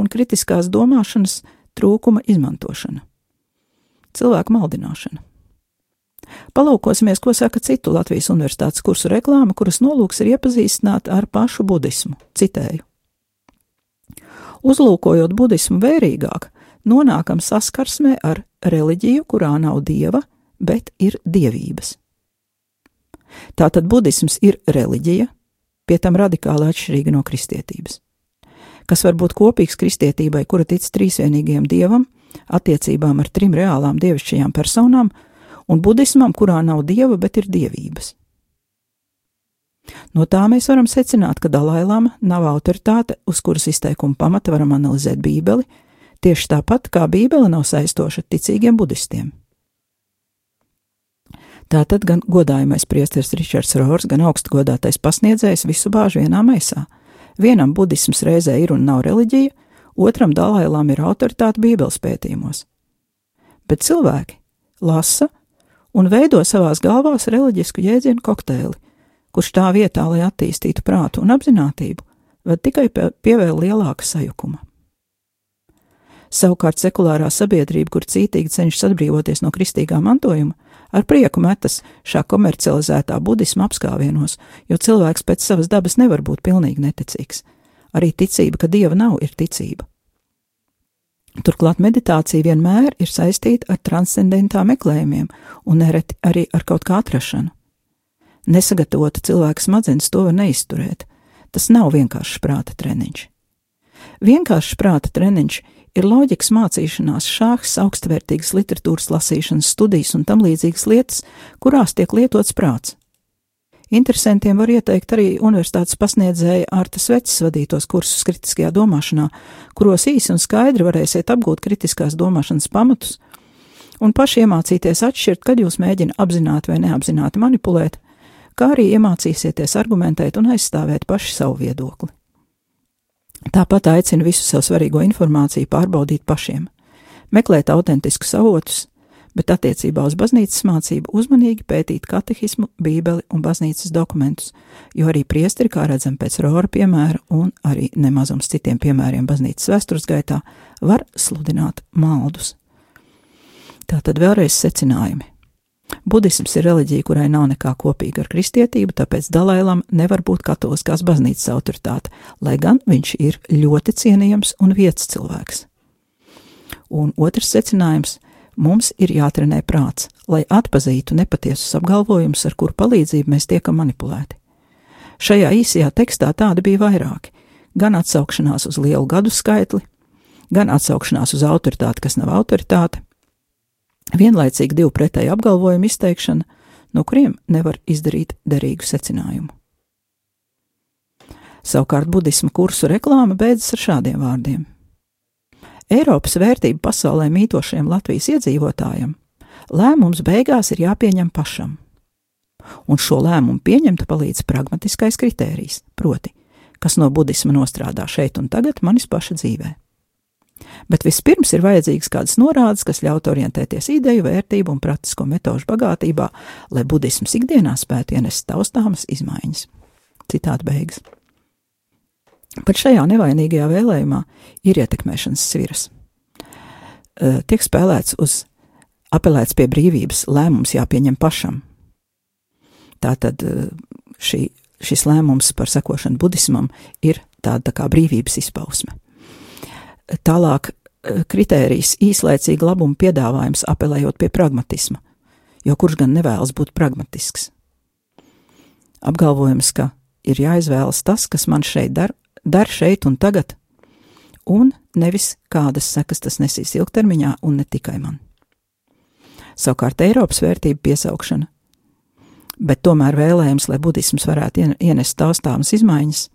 un 0.00 0.10
kritiskās 0.10 0.68
domāšanas 0.74 1.40
trūkuma 1.78 2.26
izmantošana, 2.26 3.04
cilvēku 4.18 4.58
maldināšana. 4.58 5.29
Palūkosimies, 6.56 7.20
ko 7.22 7.34
saka 7.36 7.60
citu 7.60 7.94
Latvijas 7.94 8.30
universitātes 8.32 8.84
kursu 8.84 9.10
reklāma, 9.12 9.54
kuras 9.56 9.80
nolūks 9.84 10.22
ir 10.22 10.34
iepazīstināt 10.34 11.10
ar 11.12 11.26
pašu 11.26 11.66
budismu. 11.66 12.16
Citēju. 12.38 12.84
Uzlūkojot 14.60 15.32
budismu 15.36 15.80
vērīgāk, 15.80 16.50
nonākam 16.84 17.40
saskarsmē 17.40 18.18
ar 18.24 18.42
reliģiju, 18.66 19.24
kurā 19.24 19.54
nav 19.60 19.80
dieva, 19.88 20.20
bet 20.60 20.92
ir 21.00 21.16
dievības. 21.24 21.96
Tātad 23.56 23.86
budisms 23.88 24.38
ir 24.44 24.58
reliģija, 24.68 25.28
pie 25.86 25.98
tam 25.98 26.18
radikāli 26.18 26.68
atšķirīga 26.70 27.14
no 27.14 27.22
kristietības. 27.26 28.00
Kas 28.90 29.04
var 29.06 29.14
būt 29.18 29.36
kopīgs 29.38 29.78
kristietībai, 29.78 30.44
kura 30.50 30.66
tic 30.66 30.82
trīsvienīgajam 30.82 31.66
dievam, 31.70 32.06
attiecībām 32.50 33.22
ar 33.22 33.30
trim 33.30 33.54
reālām 33.54 33.98
dievišķajām 34.02 34.54
personām, 34.54 35.10
un 35.70 35.82
budismam, 35.84 36.34
kurā 36.34 36.58
nav 36.66 36.82
dieva, 36.88 37.16
bet 37.20 37.38
ir 37.38 37.50
dievības. 37.50 38.14
No 40.14 40.26
tā 40.26 40.42
mēs 40.50 40.68
varam 40.70 40.86
secināt, 40.90 41.40
ka 41.40 41.50
Dalailama 41.50 42.14
nav 42.20 42.46
autoritāte, 42.50 43.16
uz 43.26 43.40
kuras 43.42 43.66
izteikuma 43.70 44.18
pamata 44.18 44.52
varam 44.52 44.74
analizēt 44.76 45.22
Bībeli, 45.22 45.66
tieši 46.22 46.50
tāpat 46.54 46.90
kā 46.92 47.06
Bībele 47.10 47.48
nav 47.50 47.64
saistoša 47.66 48.26
ticīgiem 48.28 48.78
budistiem. 48.78 49.30
Tātad 51.70 52.02
gan 52.02 52.22
godājamais 52.26 52.84
priesteris 52.90 53.30
Ričards 53.38 53.76
Rors, 53.78 54.06
gan 54.10 54.24
augstgodātais 54.26 54.98
pasniedzējs 54.98 55.68
visu 55.70 55.90
bāž 55.94 56.18
vienā 56.18 56.42
maisā. 56.42 56.88
Vienam 57.38 57.74
budisms 57.74 58.24
reizē 58.26 58.56
ir 58.58 58.72
un 58.74 58.82
nav 58.88 59.04
reliģija, 59.06 59.52
otram 59.94 60.34
dalailām 60.34 60.90
ir 60.90 61.02
autoritāte 61.06 61.62
Bībeles 61.62 62.00
pētījumos. 62.02 62.64
Bet 63.70 63.86
cilvēki 63.86 64.40
lasa 64.82 65.30
un 65.94 66.10
veido 66.10 66.42
savās 66.44 66.80
galvās 66.82 67.28
reliģisku 67.30 67.82
jēdzienu 67.84 68.22
kokteili, 68.24 68.76
kurš 69.34 69.52
tā 69.56 69.68
vietā, 69.74 70.06
lai 70.10 70.24
attīstītu 70.26 70.84
prātu 70.86 71.22
un 71.24 71.34
apziņotību, 71.34 72.02
ved 72.46 72.62
tikai 72.64 72.88
pievēl 72.90 73.58
lielāka 73.60 74.06
sajukuma. 74.06 74.60
Savukārt 76.30 76.78
sekulārā 76.78 77.26
sabiedrība, 77.34 77.90
kur 77.90 78.04
cītīgi 78.06 78.52
cenšas 78.54 78.86
atbrīvoties 78.90 79.42
no 79.42 79.50
kristīgā 79.50 79.98
mantojuma, 80.02 80.54
ar 80.94 81.02
prieku 81.02 81.42
metas 81.42 81.80
šā 82.06 82.22
komercializētā 82.22 83.18
budisma 83.18 83.66
apskāvienos, 83.66 84.36
jo 84.70 84.78
cilvēks 84.78 85.26
pēc 85.26 85.42
savas 85.42 85.70
dabas 85.70 85.98
nevar 85.98 86.22
būt 86.22 86.44
pilnīgi 86.46 86.86
neticīgs. 86.86 87.42
Arī 87.98 88.12
ticība, 88.14 88.62
ka 88.62 88.70
dieva 88.70 88.94
nav, 88.94 89.18
ir 89.18 89.34
ticība. 89.34 89.88
Turklāt 91.46 91.78
meditācija 91.78 92.42
vienmēr 92.44 92.96
ir 92.98 93.08
saistīta 93.08 93.70
ar 93.70 93.78
transcendentā 93.86 94.64
meklējumiem 94.66 95.28
un 95.64 95.82
nereti 95.82 96.18
arī 96.26 96.48
ar 96.52 96.66
kaut 96.66 96.84
kā 96.88 96.98
atrašanu. 97.00 97.52
Nesagatavota 98.50 99.22
cilvēka 99.22 99.62
smadzenes 99.62 100.10
to 100.10 100.24
var 100.26 100.34
neizturēt. 100.34 101.06
Tas 101.54 101.68
nav 101.70 101.92
vienkāršs 101.94 102.40
prāta 102.42 102.74
treniņš. 102.78 103.26
Vienkāršs 104.26 104.76
prāta 104.80 105.10
treniņš 105.14 105.60
ir 105.98 106.06
loģikas 106.06 106.50
mācīšanās, 106.54 107.26
šāks, 107.30 107.76
augstvērtīgas 107.82 108.54
literatūras 108.56 109.10
lasīšanas, 109.12 109.70
studijas 109.74 110.14
un 110.18 110.26
tam 110.26 110.42
līdzīgas 110.44 110.86
lietas, 110.90 111.22
kurās 111.62 111.94
tiek 111.98 112.14
lietots 112.16 112.54
prāts. 112.56 112.96
Interesantiem 113.90 114.58
var 114.60 114.70
ieteikt 114.70 115.12
arī 115.16 115.30
universitātes 115.42 115.96
pasniedzēja 115.98 116.68
Arta 116.70 117.00
Sveces 117.02 117.40
vadītos 117.42 117.88
kursus 117.90 118.22
kritiskajā 118.28 118.70
domāšanā, 118.70 119.26
kuros 119.74 120.06
īsi 120.06 120.30
un 120.30 120.38
skaidri 120.38 120.86
varēsiet 120.86 121.32
apgūt 121.34 121.62
kritiskās 121.64 122.14
domāšanas 122.18 122.70
pamatus 122.70 123.18
un 124.00 124.14
paši 124.16 124.44
iemācīties 124.44 125.02
atšķirt, 125.06 125.42
kad 125.44 125.60
jūs 125.60 125.78
mēģina 125.82 126.16
apzināti 126.22 126.72
vai 126.72 126.78
neapzināti 126.84 127.42
manipulēt, 127.42 127.98
kā 128.56 128.72
arī 128.74 128.90
iemācīsieties 128.96 129.76
argumentēt 129.80 130.38
un 130.40 130.50
aizstāvēt 130.54 131.06
paši 131.10 131.34
savu 131.36 131.58
viedokli. 131.60 132.10
Tāpat 133.50 133.88
aicinu 133.94 134.26
visu 134.26 134.44
sev 134.44 134.64
svarīgo 134.64 135.00
informāciju 135.04 135.68
pārbaudīt 135.70 136.26
pašiem, 136.28 136.66
meklēt 137.32 137.72
autentiskus 137.72 138.34
avotus, 138.36 138.84
bet 139.36 139.52
attiecībā 139.54 140.04
uz 140.06 140.16
baznīcas 140.18 140.64
mācību 140.68 141.12
uzmanīgi 141.16 141.66
pētīt 141.68 142.06
katehismu, 142.10 142.68
bībeli 142.82 143.24
un 143.30 143.42
baznīcas 143.44 143.92
dokumentus, 143.94 144.52
jo 144.94 145.10
arī 145.12 145.24
priesteri, 145.24 145.70
kā 145.72 145.86
redzam 145.90 146.16
pēc 146.20 146.40
Rora 146.44 146.68
piemēra 146.68 147.22
un 147.30 147.52
arī 147.66 147.90
nemazums 147.96 148.50
citiem 148.50 148.78
piemēriem 148.82 149.26
baznīcas 149.26 149.70
vēstures 149.72 150.08
gaitā, 150.10 150.40
var 150.80 151.04
sludināt 151.16 151.84
maldus. 151.92 152.54
Tātad 153.90 154.20
vēlreiz 154.22 154.54
secinājumi. 154.54 155.26
Budisms 156.06 156.54
ir 156.56 156.64
reliģija, 156.68 157.04
kurai 157.06 157.26
nav 157.30 157.48
nekā 157.50 157.72
kopīga 157.78 158.22
ar 158.22 158.28
kristietību, 158.30 158.94
tāpēc 159.00 159.28
Dalailam 159.34 159.82
nevar 159.90 160.22
būt 160.26 160.44
katoliskās 160.46 161.02
baznīcas 161.06 161.48
autoritāte, 161.50 162.12
lai 162.40 162.56
gan 162.62 162.78
viņš 162.86 163.14
ir 163.18 163.40
ļoti 163.50 163.94
cienījams 164.02 164.54
un 164.62 164.74
vietas 164.78 165.10
cilvēks. 165.10 165.64
Un 166.90 167.12
otrs 167.16 167.50
secinājums- 167.54 168.18
mums 168.60 168.92
ir 169.00 169.12
jātrenē 169.14 169.62
prāts, 169.66 170.08
lai 170.28 170.44
atpazītu 170.44 171.16
nepatiesus 171.18 171.74
apgalvojumus, 171.80 172.44
ar 172.46 172.56
kuru 172.60 172.76
palīdzību 172.76 173.32
mēs 173.32 173.48
tiekam 173.50 173.80
manipulēti. 173.80 174.36
Šajā 175.20 175.50
īsajā 175.60 175.90
tekstā 175.96 176.30
tādi 176.36 176.64
bija 176.64 176.80
vairāki- 176.84 177.32
gan 177.80 177.94
atsaukšanās 177.94 178.66
uz 178.66 178.78
lielu 178.78 179.06
gadu 179.06 179.30
skaitli, 179.30 179.80
gan 180.52 180.68
atsaukšanās 180.68 181.34
uz 181.34 181.42
autoritāti, 181.42 182.00
kas 182.00 182.16
nav 182.16 182.28
autoritāte, 182.28 183.00
vienlaicīgi 184.16 184.74
divu 184.74 184.90
pretēju 184.90 185.32
apgalvojumu 185.32 185.84
izteikšana, 185.86 186.44
no 186.92 187.04
kuriem 187.04 187.38
nevar 187.48 187.78
izdarīt 187.86 188.34
derīgu 188.48 188.82
secinājumu. 188.82 189.50
Savukārt 191.62 192.08
budisma 192.08 192.50
kursu 192.50 192.88
reklāma 192.88 193.36
beidzas 193.36 193.74
ar 193.74 193.78
šādiem 193.78 194.20
vārdiem: 194.24 194.66
Eiropas 195.90 196.36
vērtību 196.38 196.78
pasaulē 196.82 197.26
mītošiem 197.34 197.88
Latvijas 197.90 198.28
iedzīvotājiem 198.36 199.16
lēmums 199.74 200.22
beigās 200.26 200.72
ir 200.74 200.84
jāpieņem 200.84 201.30
pašam, 201.34 201.76
un 202.90 203.00
šo 203.00 203.20
lēmumu 203.24 203.62
pieņemt 203.64 204.06
palīdz 204.10 204.44
pragmatiskais 204.48 205.18
kritērijs, 205.20 205.82
proti, 205.98 206.32
kas 206.82 206.98
no 207.00 207.10
budisma 207.10 207.54
nostrādā 207.56 208.06
šeit 208.08 208.38
un 208.40 208.48
tagad 208.52 208.82
manis 208.86 209.08
paša 209.10 209.38
dzīvēm. 209.40 209.76
Bet 210.92 211.06
vispirms 211.06 211.54
ir 211.56 211.62
vajadzīgas 211.64 212.10
kādas 212.12 212.36
norādes, 212.40 212.84
kas 212.84 213.00
ļautu 213.04 213.32
orientēties 213.32 213.88
ideju, 213.94 214.26
vērtību 214.26 214.74
un 214.74 214.82
praktisko 214.82 215.24
metožu 215.28 215.64
bagātībā, 215.70 216.26
lai 216.74 216.84
budisms 216.84 217.34
ikdienā 217.38 217.72
spētu 217.80 218.18
ienest 218.18 218.44
taustāmas 218.50 219.06
izmaiņas. 219.08 219.64
Citāta 220.30 220.66
beigas. 220.66 221.00
Pat 222.50 222.80
šajā 222.80 223.04
nevainīgajā 223.06 223.68
vēlējumā 223.70 224.20
ir 224.66 224.80
ietekmēšanas 224.82 225.42
sviras. 225.52 225.84
Tiek 227.20 227.62
spēlēts 227.62 228.16
uz 228.18 228.44
apelēts 229.14 229.54
pie 229.58 229.68
brīvības, 229.70 230.24
lēmums 230.30 230.74
jāpieņem 230.74 231.18
pašam. 231.20 231.60
Tātad 233.00 233.44
šī, 234.18 234.48
šis 234.82 235.06
lēmums 235.06 235.52
par 235.56 235.70
sekošanu 235.70 236.18
budismam 236.20 236.68
ir 237.06 237.22
tāda 237.44 237.70
tā 237.70 237.76
kā 237.76 237.86
brīvības 237.92 238.40
izpausme. 238.42 238.96
Tālāk 240.26 240.72
kritērijs 241.30 241.94
īslaicīga 242.02 242.66
labuma 242.66 242.98
piedāvājums 242.98 243.62
apelējot 243.70 244.18
pie 244.20 244.28
pragmatisma, 244.28 244.98
jo 245.64 245.76
kurš 245.78 246.00
gan 246.02 246.12
nevēlas 246.16 246.52
būt 246.56 246.74
pragmatisks? 246.76 247.48
Apgalvojums, 249.00 249.70
ka 249.72 249.92
ir 250.28 250.42
jāizvēlas 250.42 251.00
tas, 251.06 251.24
kas 251.30 251.46
man 251.48 251.64
šeit 251.64 251.94
dar, 251.96 252.12
dar 252.44 252.68
šeit 252.68 253.06
un 253.06 253.16
tagad, 253.16 253.56
un 254.46 254.72
nevis 254.96 255.36
kādas 255.52 255.86
sekas 255.94 256.20
tas 256.24 256.40
nesīs 256.40 256.74
ilgtermiņā 256.78 257.36
un 257.42 257.60
ne 257.60 257.64
tikai 257.64 257.98
man. 257.98 258.18
Savukārt 259.56 260.00
Eiropas 260.00 260.40
vērtību 260.42 260.80
piesaukšana, 260.82 261.46
bet 262.60 262.82
tomēr 262.82 263.16
vēlējums, 263.16 263.68
lai 263.68 263.78
budisms 263.82 264.26
varētu 264.28 264.70
ienest 264.80 265.18
taustāmas 265.20 265.72
izmaiņas, 265.76 266.28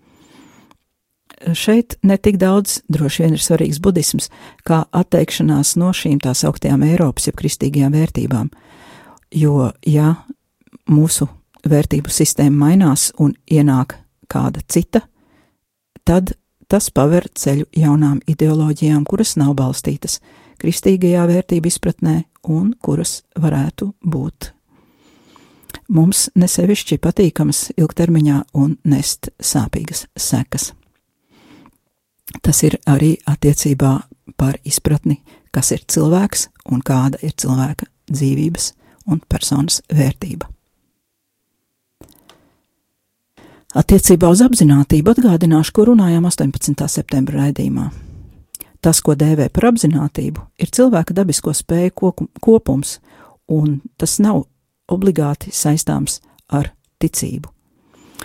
šeit 1.54 1.98
ne 2.04 2.18
tik 2.18 2.38
daudz 2.42 2.80
droši 2.92 3.24
vien 3.24 3.36
ir 3.36 3.42
svarīgs 3.44 3.82
budisms, 3.82 4.30
kā 4.66 4.84
atteikšanās 4.92 5.76
no 5.82 5.92
šīm 5.94 6.22
tās 6.24 6.46
augtajām 6.48 6.86
Eiropas, 6.86 7.28
jeb 7.30 7.38
kristīgajām 7.40 7.98
vērtībām. 7.98 8.52
Jo, 9.36 9.72
ja 9.86 10.14
mūsu 10.90 11.28
vērtību 11.66 12.14
sistēma 12.14 12.68
mainās 12.68 13.10
un 13.20 13.34
ienāk 13.52 13.98
kāda 14.32 14.62
cita, 14.70 15.02
tad 16.06 16.36
tas 16.72 16.90
paver 16.90 17.28
ceļu 17.36 17.68
jaunām 17.76 18.22
ideoloģijām, 18.30 19.06
kuras 19.06 19.36
nav 19.42 19.56
balstītas 19.60 20.20
kristīgajā 20.62 21.28
vērtību 21.30 21.72
izpratnē 21.72 22.18
un 22.50 22.74
kuras 22.82 23.20
varētu 23.42 23.92
būt 24.02 24.56
mums 25.90 26.30
nesevišķi 26.36 26.98
patīkamas 27.02 27.70
ilgtermiņā 27.78 28.42
un 28.58 28.76
nest 28.88 29.30
sāpīgas 29.40 30.06
sekas. 30.18 30.72
Tas 32.42 32.64
ir 32.68 32.78
arī 32.90 33.16
attiecībā 33.30 33.94
par 34.38 34.58
izpratni, 34.66 35.22
kas 35.52 35.72
ir 35.76 35.86
cilvēks 35.88 36.50
un 36.72 36.82
kāda 36.86 37.22
ir 37.24 37.36
cilvēka 37.38 37.88
dzīvības 38.12 38.74
un 39.12 39.22
personas 39.30 39.82
vērtība. 39.94 40.55
Attiecībā 43.76 44.30
uz 44.32 44.40
apziņotību 44.40 45.12
atgādināšu, 45.12 45.74
ko 45.76 45.84
runājām 45.90 46.24
18. 46.30 46.86
septembra 46.88 47.42
raidījumā. 47.42 47.90
Tas, 48.80 49.02
ko 49.04 49.18
dēvē 49.20 49.50
par 49.52 49.68
apziņotību, 49.74 50.46
ir 50.64 50.72
cilvēka 50.78 51.16
dabisko 51.18 51.52
spēju 51.52 52.14
kopums, 52.40 53.00
un 53.52 53.82
tas 54.00 54.16
nav 54.24 54.46
obligāti 54.88 55.52
saistāms 55.52 56.22
ar 56.48 56.72
ticību. 57.04 57.52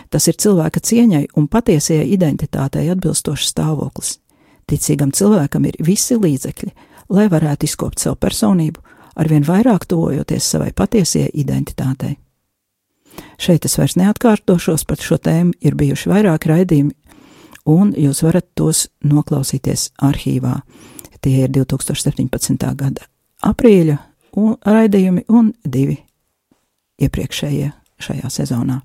Tas 0.07 0.31
ir 0.31 0.39
cilvēka 0.39 0.85
cieņai 0.87 1.25
un 1.35 1.51
patiesajai 1.51 2.07
identitātei 2.15 2.87
atbilstošs 2.95 3.51
stāvoklis. 3.51 4.21
Ticīgam 4.71 5.11
cilvēkam 5.11 5.67
ir 5.67 5.83
visi 5.83 6.15
līdzekļi, 6.15 6.75
lai 7.11 7.27
varētu 7.27 7.67
izkopt 7.67 7.99
savu 7.99 8.23
personību, 8.23 8.79
arvien 9.19 9.43
vairāk 9.43 9.91
tuvojoties 9.91 10.55
savai 10.55 10.71
patiesajai 10.71 11.35
identitātei. 11.43 12.21
Šeit 13.41 13.65
es 13.65 13.79
vairs 13.79 13.97
neatkārtošos, 13.97 14.85
par 14.85 15.01
šo 15.01 15.17
tēmu 15.23 15.57
ir 15.65 15.77
bijuši 15.79 16.11
vairāki 16.11 16.51
raidījumi, 16.51 16.95
un 17.71 17.95
jūs 17.97 18.23
varat 18.27 18.47
tos 18.59 18.87
noklausīties 19.07 19.91
arhīvā. 20.05 20.61
Tie 21.21 21.37
ir 21.45 21.51
2017. 21.53 22.57
gada 22.77 23.09
aprīļa 23.45 23.97
un 24.41 24.55
raidījumi 24.65 25.27
un 25.29 25.53
divi 25.65 25.99
iepriekšējie 27.01 27.73
šajā 28.01 28.31
sezonā. 28.33 28.81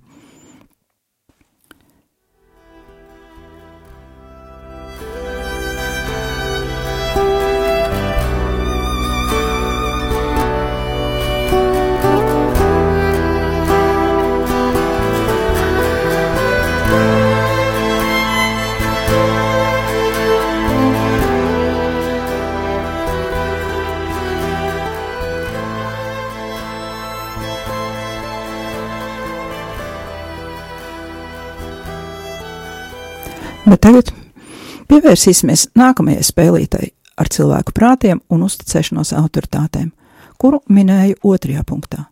Tagad 33.82 34.12
pievērsīsimies 34.90 35.70
nākamajai 35.78 36.26
spēlītai 36.26 36.90
ar 37.20 37.30
cilvēku 37.32 37.74
prātiem 37.76 38.22
un 38.30 38.44
uzticēšanos 38.46 39.14
autoritātēm, 39.16 39.92
kuru 40.38 40.62
minēju 40.70 41.22
otrajā 41.24 41.64
punktā. 41.68 42.06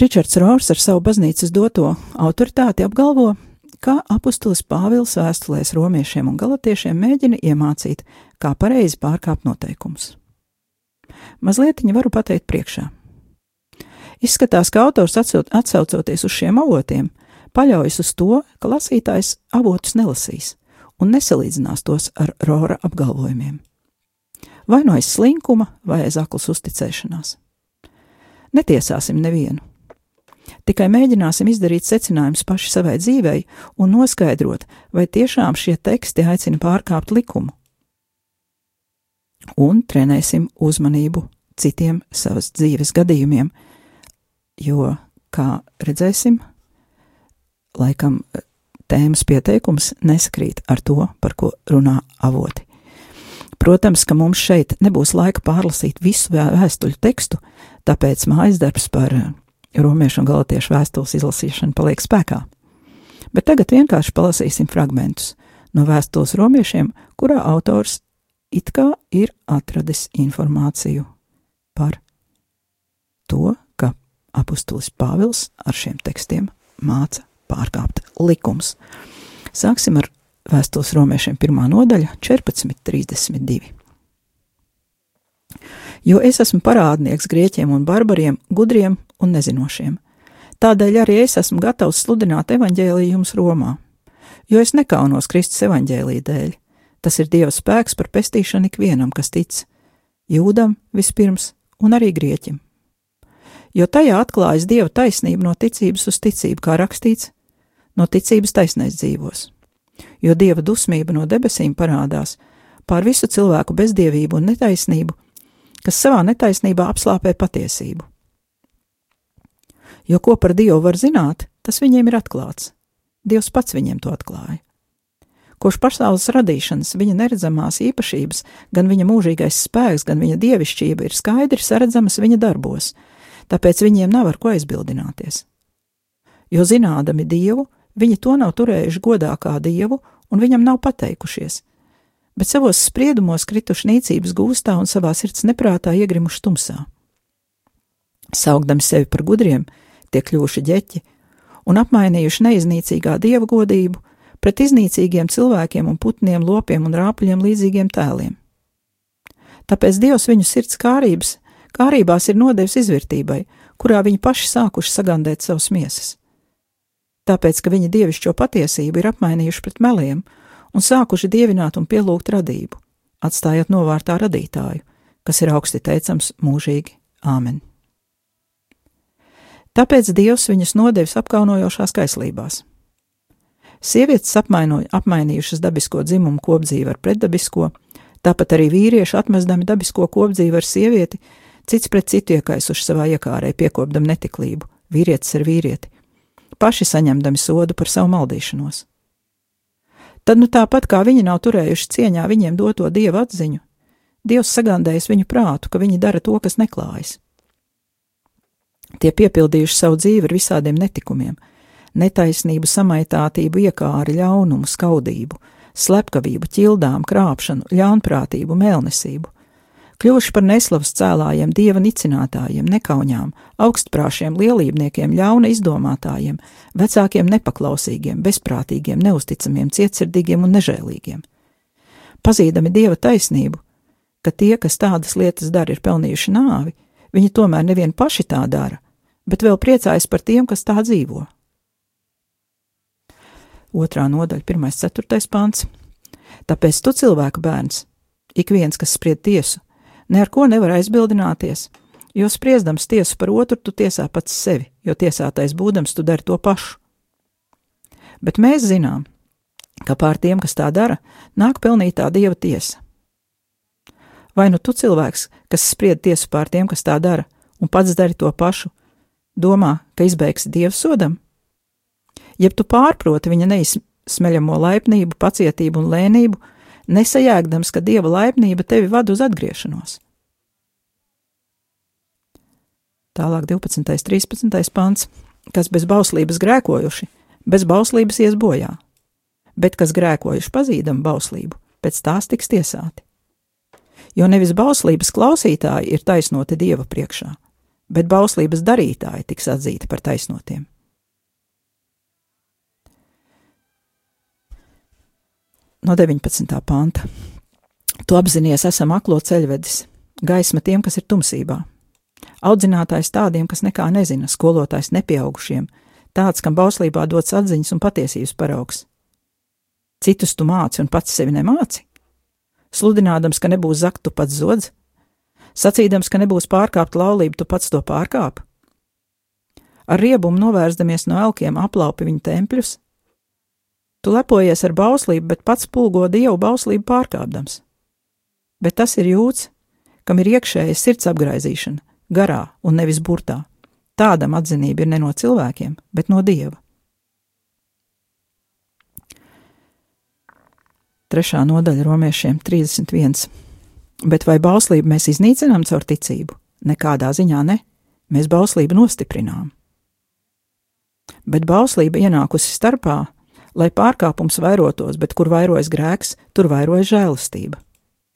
Ričards 0.00 0.38
Rors 0.40 0.70
ar 0.72 0.80
savu 0.80 1.02
baznīcas 1.04 1.52
doto 1.52 1.92
autoritāti 2.16 2.86
apgalvo, 2.86 3.34
ka 3.84 3.98
apustulis 4.12 4.62
Pāvils 4.62 5.16
vēstulēs 5.18 5.74
romiešiem 5.76 6.28
un 6.30 6.38
galatiešiem 6.40 6.96
mēģina 6.96 7.40
iemācīt, 7.42 8.04
kā 8.40 8.54
pareizi 8.56 8.96
pārkāpt 9.00 9.44
noteikumus. 9.48 10.14
Mazliet 11.40 11.82
viņa 11.82 11.96
varu 11.96 12.12
pateikt 12.12 12.46
priekšā. 12.48 12.88
Izskatās, 14.20 14.68
ka 14.72 14.84
autors 14.84 15.16
atsaucoties 15.16 16.24
uz 16.28 16.32
šiem 16.32 16.60
avotiem, 16.60 17.08
paļaujas 17.56 18.00
uz 18.02 18.14
to, 18.14 18.42
ka 18.60 18.70
lasītājs 18.70 19.36
avotus 19.56 19.96
nelasīs 19.98 20.54
un 21.00 21.14
nesalīdzinās 21.14 21.84
tos 21.86 22.10
ar 22.20 22.34
Rora 22.44 22.76
apgalvojumiem. 22.84 23.60
Vai 24.68 24.82
no 24.84 24.94
aiz 24.94 25.08
slinkuma, 25.08 25.66
vai 25.86 26.04
aiz 26.04 26.18
aklas 26.20 26.48
uzticēšanās. 26.52 27.36
Netiesāsim 28.54 29.18
nevienu. 29.22 29.64
Tikai 30.66 30.88
mēģināsim 30.90 31.48
izdarīt 31.50 31.86
secinājumus 31.86 32.44
paši 32.46 32.70
savai 32.72 32.96
dzīvei 32.98 33.44
un 33.78 33.94
noskaidrot, 33.94 34.66
vai 34.92 35.06
tiešām 35.06 35.58
šie 35.58 35.76
teksti 35.78 36.26
aicina 36.26 36.60
pārkāpt 36.62 37.14
likumu. 37.14 37.54
Un 39.56 39.82
trenēsim 39.88 40.48
uzmanību 40.60 41.24
citiem 41.60 42.00
savas 42.12 42.50
dzīves 42.56 42.92
gadījumiem, 42.96 43.50
jo, 44.60 44.94
kā 45.32 45.60
redzēsim, 45.82 46.40
laikam 47.78 48.20
eh, 48.34 48.42
tēmas 48.90 49.24
pieteikums 49.26 49.94
nesakrīt 50.02 50.64
ar 50.68 50.82
to, 50.82 51.06
par 51.20 51.36
ko 51.38 51.52
runā 51.70 52.00
avoti. 52.22 52.66
Protams, 53.60 54.06
ka 54.08 54.16
mums 54.16 54.40
šeit 54.40 54.78
nebūs 54.80 55.12
laika 55.12 55.42
pārlasīt 55.44 56.00
visu 56.00 56.32
vēstuļu 56.32 56.96
tekstu, 57.04 57.36
tāpēc 57.84 58.24
mājas 58.30 58.60
darbs 58.62 58.88
par 58.92 59.14
eh, 59.14 59.30
romiešu 59.76 60.22
un 60.22 60.30
galotiešu 60.30 60.74
vēstules 60.74 61.14
izlasīšanu 61.20 61.76
paliek 61.76 62.02
spēkā. 62.02 62.42
Bet 63.36 63.46
tagad 63.46 63.70
vienkārši 63.70 64.14
palasīsim 64.16 64.70
fragmentus 64.70 65.34
no 65.76 65.84
vēstules 65.86 66.34
romiešiem, 66.38 66.90
kurā 67.20 67.38
autors 67.46 68.00
it 68.50 68.72
kā 68.74 68.90
ir 69.14 69.30
atradis 69.46 70.08
informāciju 70.18 71.04
par 71.78 72.00
to, 73.30 73.54
ka 73.78 73.92
apustulis 74.34 74.90
Pāvils 74.90 75.48
ar 75.62 75.76
šiem 75.76 76.00
tekstiem 76.02 76.50
māca 76.82 77.29
pārkāpt 77.50 78.04
likums. 78.22 78.76
Sāksim 79.52 79.98
ar 80.00 80.08
vēstules 80.50 80.94
romiešiem 80.96 81.36
pirmā 81.40 81.66
nodaļa 81.70 82.16
14.32. 82.22 83.74
Jo 86.06 86.20
es 86.24 86.40
esmu 86.40 86.62
parādnieks 86.64 87.28
grieķiem 87.28 87.72
un 87.74 87.84
barbariem, 87.84 88.38
gudriem 88.48 88.96
un 89.20 89.34
nezinošiem. 89.36 89.98
Tādēļ 90.60 90.98
arī 91.02 91.20
es 91.24 91.36
esmu 91.40 91.60
gatavs 91.60 92.02
sludināt 92.04 92.52
evaņģēlīju 92.52 93.14
jums 93.14 93.34
Romā, 93.36 93.76
jo 94.48 94.60
es 94.60 94.74
nekaunos 94.76 95.28
Kristus 95.30 95.62
evaņģēlīja 95.68 96.24
dēļ. 96.26 96.50
Tas 97.00 97.16
ir 97.16 97.30
Dieva 97.32 97.52
spēks 97.52 97.96
par 97.96 98.10
pestīšanu 98.12 98.68
ikvienam, 98.68 99.12
kas 99.12 99.32
tic, 99.32 99.62
jūdam 100.28 100.76
vispirms 100.92 101.54
un 101.80 101.96
arī 101.96 102.12
grieķim. 102.12 102.58
Jo 103.72 103.86
tajā 103.86 104.18
atklājas 104.20 104.66
Dieva 104.68 104.90
taisnība 104.92 105.46
no 105.46 105.54
ticības 105.54 106.08
uz 106.10 106.18
ticību, 106.20 106.60
kā 106.60 106.76
rakstīts, 106.80 107.30
no 108.00 108.08
ticības 108.08 108.54
taisnais 108.56 108.96
dzīvos. 108.96 109.50
Jo 110.24 110.34
dieva 110.34 110.64
dusmība 110.64 111.12
no 111.12 111.26
debesīm 111.28 111.74
parādās 111.76 112.38
pār 112.88 113.04
visu 113.04 113.28
cilvēku 113.28 113.76
bezdievību 113.76 114.40
un 114.40 114.48
netaisnību, 114.50 115.14
kas 115.84 116.00
savā 116.00 116.24
netaisnībā 116.26 116.88
apslāpē 116.90 117.36
patiesību. 117.36 118.06
Jo 120.10 120.18
ko 120.18 120.34
par 120.40 120.56
Dievu 120.58 120.80
var 120.82 120.98
zināt, 120.98 121.46
tas 121.62 121.78
viņiem 121.82 122.08
ir 122.10 122.18
atklāts. 122.18 122.72
Dievs 123.22 123.52
pats 123.52 123.76
viņiem 123.76 124.00
to 124.02 124.10
atklāja. 124.10 124.58
Kopš 125.60 125.76
pasaules 125.76 126.24
radīšanas 126.32 126.94
viņa 126.96 127.14
neredzamās 127.18 127.82
īpašības, 127.84 128.38
gan 128.72 128.88
viņa 128.88 129.04
mūžīgais 129.04 129.58
spēks, 129.66 130.06
gan 130.08 130.22
viņa 130.22 130.38
dievišķība 130.40 131.04
ir 131.04 131.12
skaidri 131.12 131.60
saredzamas 131.60 132.16
viņa 132.16 132.38
darbos, 132.40 132.94
tāpēc 133.52 133.84
viņiem 133.84 134.08
nav 134.10 134.30
ar 134.30 134.38
ko 134.40 134.54
aizbildināties. 134.54 135.44
Jo 136.50 136.64
zinādami 136.64 137.28
Dievu, 137.28 137.66
Viņi 137.98 138.16
to 138.22 138.36
nav 138.38 138.54
turējuši 138.58 139.02
godā 139.02 139.32
kā 139.40 139.56
dievu, 139.62 140.00
un 140.30 140.40
viņam 140.42 140.62
nav 140.64 140.78
pateikušies, 140.84 141.62
bet 142.38 142.48
savos 142.48 142.78
spriedumos 142.78 143.46
krituši 143.48 143.90
nīcības 143.90 144.34
gūstā 144.36 144.76
un 144.78 144.86
savā 144.86 145.12
sirds 145.16 145.44
neprātā 145.48 145.94
iegrimuši 145.98 146.42
tumsā. 146.44 146.76
Saugdami 148.30 148.84
sevi 148.84 149.08
par 149.10 149.24
gudriem, 149.26 149.66
tie 150.10 150.22
kļuvuši 150.22 150.62
ģeķi 150.68 151.02
un 151.66 151.80
apmainījuši 151.82 152.46
neiznīcīgā 152.46 153.18
dieva 153.22 153.48
godību 153.50 153.98
pret 154.40 154.62
iznīcīgiem 154.64 155.28
cilvēkiem 155.28 155.88
un 155.90 155.98
putniem, 156.00 156.44
lopiem 156.46 156.86
un 156.86 156.94
rāpuļiem 156.96 157.42
līdzīgiem 157.44 157.90
tēliem. 157.92 158.36
Tāpēc 159.70 160.00
Dievs 160.02 160.26
viņu 160.30 160.46
sirds 160.46 160.78
kārības, 160.80 161.36
kārībās 161.76 162.30
ir 162.30 162.38
nodevis 162.40 162.78
izvērtībai, 162.80 163.44
kurā 163.78 164.00
viņi 164.06 164.18
paši 164.22 164.48
sākuši 164.50 164.94
sagandēt 164.94 165.46
savus 165.46 165.68
miesas. 165.74 166.16
Tāpēc, 167.30 167.60
ka 167.62 167.70
viņi 167.70 167.90
dievišķo 167.94 168.34
patiesību 168.34 168.98
ir 168.98 169.12
apmainījuši 169.12 169.62
pret 169.62 169.76
meliem 169.84 170.24
un 170.74 170.82
sākuši 170.82 171.30
dievināt 171.30 171.76
un 171.78 171.86
pielūgt 171.86 172.32
radību, 172.34 172.78
atstājot 173.22 173.70
novārtā 173.70 174.16
radītāju, 174.18 174.82
kas 175.22 175.42
ir 175.44 175.52
augsti 175.54 175.78
teicams 175.78 176.32
mūžīgi. 176.42 176.96
Āmen! 177.22 177.60
Tāpēc 179.78 180.10
Dievs 180.16 180.48
viņus 180.50 180.74
nodevis 180.74 181.14
apkaunojošās 181.20 181.94
kaislībās. 181.94 182.64
Sievietes 183.80 184.34
apmainījušas 184.34 185.62
dabisko 185.62 186.02
dzimumu 186.02 186.42
kopdzīvi 186.42 186.90
ar 186.90 186.98
pretdabisko, 186.98 187.70
tāpat 188.26 188.56
arī 188.58 188.66
vīrieši 188.74 189.16
atmestami 189.22 189.68
dabisko 189.68 190.08
kopdzīvi 190.10 190.58
ar 190.58 190.66
sievieti, 190.66 191.20
cits 191.70 191.88
pret 191.92 192.10
citu 192.10 192.40
iekaisuši 192.40 192.88
savā 192.90 193.06
iekārē, 193.14 193.54
piekopdam 193.54 194.10
netiklību, 194.10 194.66
vīrietis 194.90 195.38
ar 195.38 195.46
vīrieti, 195.46 195.92
paši 196.58 196.86
saņemdami 196.88 197.38
sodu 197.38 197.74
par 197.74 197.88
savu 197.88 198.10
maldīšanos. 198.14 198.84
Tad 200.24 200.38
nu 200.38 200.46
tāpat 200.46 200.86
kā 200.86 201.00
viņi 201.06 201.24
nav 201.26 201.40
turējuši 201.44 201.90
cieņā 201.96 202.26
viņiem 202.28 202.56
doto 202.56 202.90
dievu 202.92 203.22
atziņu, 203.22 203.60
Dievs 204.20 204.52
sagandējis 204.52 205.08
viņu 205.08 205.24
prātu, 205.24 205.70
ka 205.72 205.80
viņi 205.80 205.98
dara 206.00 206.20
to, 206.20 206.36
kas 206.44 206.58
neklājas. 206.60 207.16
Tie 209.00 209.12
piepildījuši 209.16 209.76
savu 209.76 209.96
dzīvi 209.96 210.28
ar 210.28 210.34
visādiem 210.34 210.76
netikumiem, 210.76 211.38
netaisnību, 211.96 212.68
samaitātību, 212.68 213.62
iekāri, 213.70 214.18
ļaunumu, 214.18 214.68
skaudību, 214.68 215.38
slepkavību, 215.72 216.50
ķildām, 216.52 217.06
krāpšanu, 217.06 217.70
ļaunprātību, 217.72 218.58
mēlnesību. 218.60 219.30
Kļuvuši 220.00 220.32
par 220.32 220.44
neslavas 220.48 220.94
cēlājiem, 220.96 221.50
dieva 221.52 221.80
nicinātājiem, 221.84 222.64
nekauņām, 222.72 223.34
augstprāšiem, 223.60 224.38
lielībniekiem, 224.40 225.12
ļauna 225.12 225.50
izdomātājiem, 225.52 226.38
vecākiem 226.80 227.28
nepaklausīgiem, 227.28 228.22
bezprātīgiem, 228.24 229.02
neusticamiem, 229.04 229.68
cietsirdīgiem 229.68 230.46
un 230.48 230.56
nežēlīgiem. 230.56 231.20
Pazīdami 232.24 232.72
dieva 232.72 232.96
taisnību, 232.96 233.60
ka 234.24 234.32
tie, 234.32 234.54
kas 234.56 234.80
tādas 234.80 235.16
lietas 235.20 235.52
dara, 235.52 235.76
ir 235.76 235.84
pelnījuši 235.84 236.32
nāvi, 236.32 236.72
viņi 237.12 237.34
tomēr 237.36 237.68
nevien 237.68 237.92
paši 237.92 238.24
tā 238.24 238.46
dara, 238.48 238.80
bet 239.28 239.44
vēl 239.44 239.60
priecājas 239.60 240.08
par 240.08 240.24
tiem, 240.24 240.48
kas 240.48 240.64
tā 240.64 240.80
dzīvo. 240.80 241.26
Otrā 243.76 244.08
nodaļa, 244.08 244.48
pirmais, 244.48 244.80
ceturtais 244.80 245.28
pāns. 245.30 245.66
Tāpēc 246.48 246.80
tu 246.80 246.92
cilvēka 246.96 247.42
bērns, 247.44 247.84
ik 248.34 248.50
viens, 248.50 248.80
kas 248.80 248.96
spried 248.96 249.20
tiesu, 249.22 249.60
ne 250.10 250.20
ar 250.20 250.30
ko 250.32 250.46
nevar 250.50 250.74
aizbildināties, 250.74 251.68
jo 252.14 252.28
spriedams 252.28 252.88
tiesu 252.90 253.16
par 253.16 253.30
otru, 253.30 253.56
tu 253.56 253.72
tiesā 253.72 254.08
pats 254.10 254.34
sevi, 254.34 254.66
jo 254.84 254.94
tiesātais 254.98 255.54
būdams 255.54 255.94
tu 255.94 256.02
dari 256.02 256.26
to 256.26 256.36
pašu. 256.38 256.76
Bet 258.20 258.36
mēs 258.42 258.66
zinām, 258.68 259.06
ka 259.86 259.96
pār 259.96 260.18
tiem, 260.20 260.42
kas 260.42 260.56
tā 260.58 260.68
dara, 260.74 260.98
nāk 261.38 261.62
pelnītā 261.62 262.10
dieva 262.12 262.34
tiesa. 262.34 262.82
Vai 264.36 264.50
nu 264.50 264.58
tu 264.58 264.74
cilvēks, 264.76 265.28
kas 265.50 265.70
spried 265.72 266.02
tiesu 266.04 266.28
pār 266.30 266.50
tiem, 266.50 266.68
kas 266.68 266.84
tā 266.86 266.98
dara, 267.02 267.24
un 267.60 267.68
pats 267.68 267.96
dari 267.96 268.14
to 268.14 268.30
pašu, 268.32 268.70
domā, 269.36 269.80
ka 269.96 270.04
izbeigsi 270.04 270.52
dievu 270.52 270.74
sodam? 270.76 271.18
Jeb 272.40 272.54
tu 272.56 272.64
pārproti 272.64 273.32
viņa 273.32 273.48
neizsmeļamo 273.50 274.58
laipnību, 274.60 275.18
pacietību 275.20 275.82
un 275.82 275.90
lēnību, 275.92 276.38
nesajēgdams, 276.90 277.72
ka 277.72 277.82
dieva 277.84 278.10
laipnība 278.10 278.66
tevi 278.66 278.90
ved 278.90 279.12
uz 279.12 279.22
atgriešanos. 279.24 279.98
Tālāk 283.16 283.46
12. 283.50 283.84
13. 284.06 284.70
pants, 284.72 285.08
kas 285.54 285.68
bez 285.72 285.86
bauslības 285.88 286.38
grēkojuši, 286.40 287.08
bez 287.46 287.66
bauslības 287.68 288.20
ies 288.22 288.36
bojā, 288.38 288.70
bet 289.58 289.76
kas 289.76 289.92
grēkojuši 289.96 290.52
pazīdam 290.54 291.02
bauslību, 291.04 291.56
pēc 291.82 292.00
tās 292.06 292.30
tiks 292.30 292.50
tiesāti. 292.52 293.02
Jo 294.18 294.26
nevis 294.30 294.54
bauslības 294.56 295.12
klausītāji 295.14 295.92
ir 295.94 296.04
taisnoti 296.06 296.58
dieva 296.58 296.86
priekšā, 296.88 297.30
bet 297.90 298.10
bauslības 298.10 298.62
darītāji 298.66 299.26
tiks 299.30 299.50
atzīti 299.52 299.90
par 299.90 300.02
taisnotiem. 300.02 300.66
No 305.86 305.96
19. 305.96 306.60
panta. 306.66 307.08
Tu 308.06 308.16
apzinājies, 308.16 308.66
esam 308.68 308.92
aklo 308.92 309.20
ceļvedis, 309.20 309.84
gaisma 310.26 310.60
tiem, 310.64 310.82
kas 310.82 310.98
ir 311.00 311.06
tumsībā. 311.08 311.60
Audzinātājs 312.44 313.12
tādiem, 313.12 313.46
kas 313.48 313.62
nekā 313.64 313.90
nezina, 313.92 314.28
skolotājs 314.28 314.92
nepieaugušiem, 314.96 315.68
tāds, 316.16 316.40
kam 316.44 316.56
bauslībā 316.56 317.06
dots 317.08 317.34
atziņas 317.36 317.72
un 317.76 317.80
patiesības 317.80 318.34
paraugs. 318.36 318.84
Citus 320.00 320.34
tu 320.34 320.46
māci 320.48 320.80
un 320.80 320.88
pats 320.88 321.12
sevi 321.12 321.32
nemāci? 321.36 321.84
Sludinādams, 322.72 323.40
ka 323.40 323.50
nebūs 323.52 323.82
zakt, 323.82 324.02
tu 324.04 324.12
pats 324.14 324.36
zodz, 324.36 324.70
sacīdams, 325.58 326.08
ka 326.08 326.20
nebūs 326.22 326.48
pārkāpt 326.48 326.96
laulību, 326.96 327.36
tu 327.36 327.44
pats 327.44 327.68
to 327.72 327.82
pārkāp. 327.84 328.40
Ar 329.90 330.00
riebumu 330.00 330.38
novērstamies 330.38 331.08
no 331.10 331.18
elkiem, 331.18 331.58
aplaupi 331.58 332.06
viņu 332.06 332.22
tempļus, 332.24 332.76
Tu 334.00 334.12
lepojies 334.14 334.64
ar 334.64 334.72
bauslību, 334.76 335.26
bet 335.28 335.44
pats 335.44 335.68
pulgo 335.68 336.06
dievu 336.08 336.38
bauslību 336.40 336.86
pārkāpdams. 336.88 337.60
Bet 338.60 338.78
tas 338.80 338.96
ir 339.00 339.10
jūts, 339.12 339.50
kam 340.08 340.20
ir 340.20 340.32
iekšēja 340.36 340.76
sirds 340.76 341.08
apgraizīšana, 341.10 341.82
garā 342.08 342.42
un 342.64 342.80
nevis 342.80 343.00
burtā. 343.04 343.42
Tādam 344.00 344.34
atzinība 344.38 344.86
ir 344.86 344.92
ne 344.94 345.00
no 345.02 345.12
cilvēkiem, 345.12 345.76
bet 345.92 346.08
no 346.08 346.22
dieva. 346.24 346.56
Trešā 351.10 351.42
nodaļa 351.44 351.84
romiešiem 351.84 352.38
31. 352.46 353.26
Bet 354.06 354.24
vai 354.28 354.38
bauslību 354.40 354.88
mēs 354.92 355.08
iznīcinām 355.10 355.66
caur 355.68 355.84
ticību? 355.84 356.36
Nekādā 356.70 357.10
ziņā 357.16 357.40
ne. 357.48 357.56
Mēs 358.14 358.28
bauslību 358.30 358.78
nostiprinām. 358.78 359.50
Bet 361.26 361.44
bauslība 361.46 362.00
ienākusi 362.00 362.54
starpā, 362.54 363.02
lai 363.54 363.70
pārkāpums 363.70 364.40
vairotos, 364.42 364.98
bet 365.00 365.14
kur 365.18 365.30
vairojas 365.32 365.70
grēks, 365.72 366.16
tur 366.34 366.50
vairojas 366.50 366.90
žēlastība. 366.92 367.60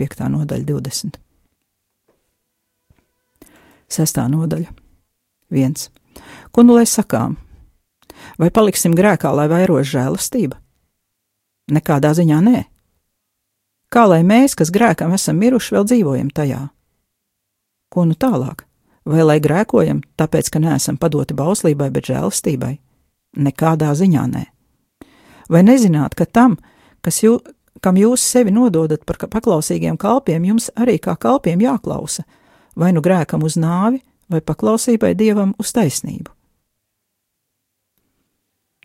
5. 0.01 0.27
nodaļa, 0.35 0.65
20. 0.67 1.21
6. 3.95 4.21
nodaļa, 4.35 4.71
1. 5.55 5.89
Ko 6.55 6.63
nu 6.67 6.77
lai 6.79 6.87
sakām? 6.87 7.37
Vai 8.39 8.51
paliksim 8.55 8.95
grēkā, 8.97 9.31
lai 9.35 9.47
vairojas 9.51 9.91
žēlastība? 9.93 10.59
Nekādā 11.75 12.13
ziņā 12.17 12.39
nē. 12.45 12.63
Kā 13.93 14.07
lai 14.11 14.23
mēs, 14.27 14.57
kas 14.59 14.73
grēkam 14.75 15.15
esam 15.15 15.39
miruši, 15.39 15.75
vēl 15.77 15.85
dzīvojam 15.87 16.31
tajā? 16.35 16.63
Ko 17.95 18.07
nu 18.09 18.17
tālāk? 18.19 18.65
Vai 19.07 19.23
lai 19.23 19.37
grēkojam, 19.45 20.01
tāpēc, 20.19 20.49
ka 20.51 20.63
neesam 20.63 20.97
padoti 20.99 21.37
bauslībai, 21.37 21.91
bet 21.93 22.09
žēlastībai? 22.09 22.73
Nekādā 23.45 23.93
ziņā 23.95 24.25
nē. 24.33 24.45
Vai 25.49 25.65
nezināt, 25.67 26.15
ka 26.15 26.27
tam, 26.27 26.57
kas 27.05 27.21
jū, 27.23 27.39
kam 27.85 27.99
jūs 28.01 28.23
sevi 28.25 28.55
nododat 28.55 29.05
par 29.05 29.19
paklausīgiem 29.21 29.99
kalpiem, 30.01 30.45
jums 30.45 30.71
arī 30.77 30.97
kā 31.03 31.17
kalpiem 31.21 31.61
jāklausa, 31.61 32.25
vai 32.77 32.93
nu 32.97 33.03
grēkam 33.05 33.45
uz 33.45 33.59
nāvi, 33.61 34.01
vai 34.31 34.41
paklausībai 34.41 35.15
dievam 35.19 35.55
uz 35.59 35.75
taisnību? 35.77 36.31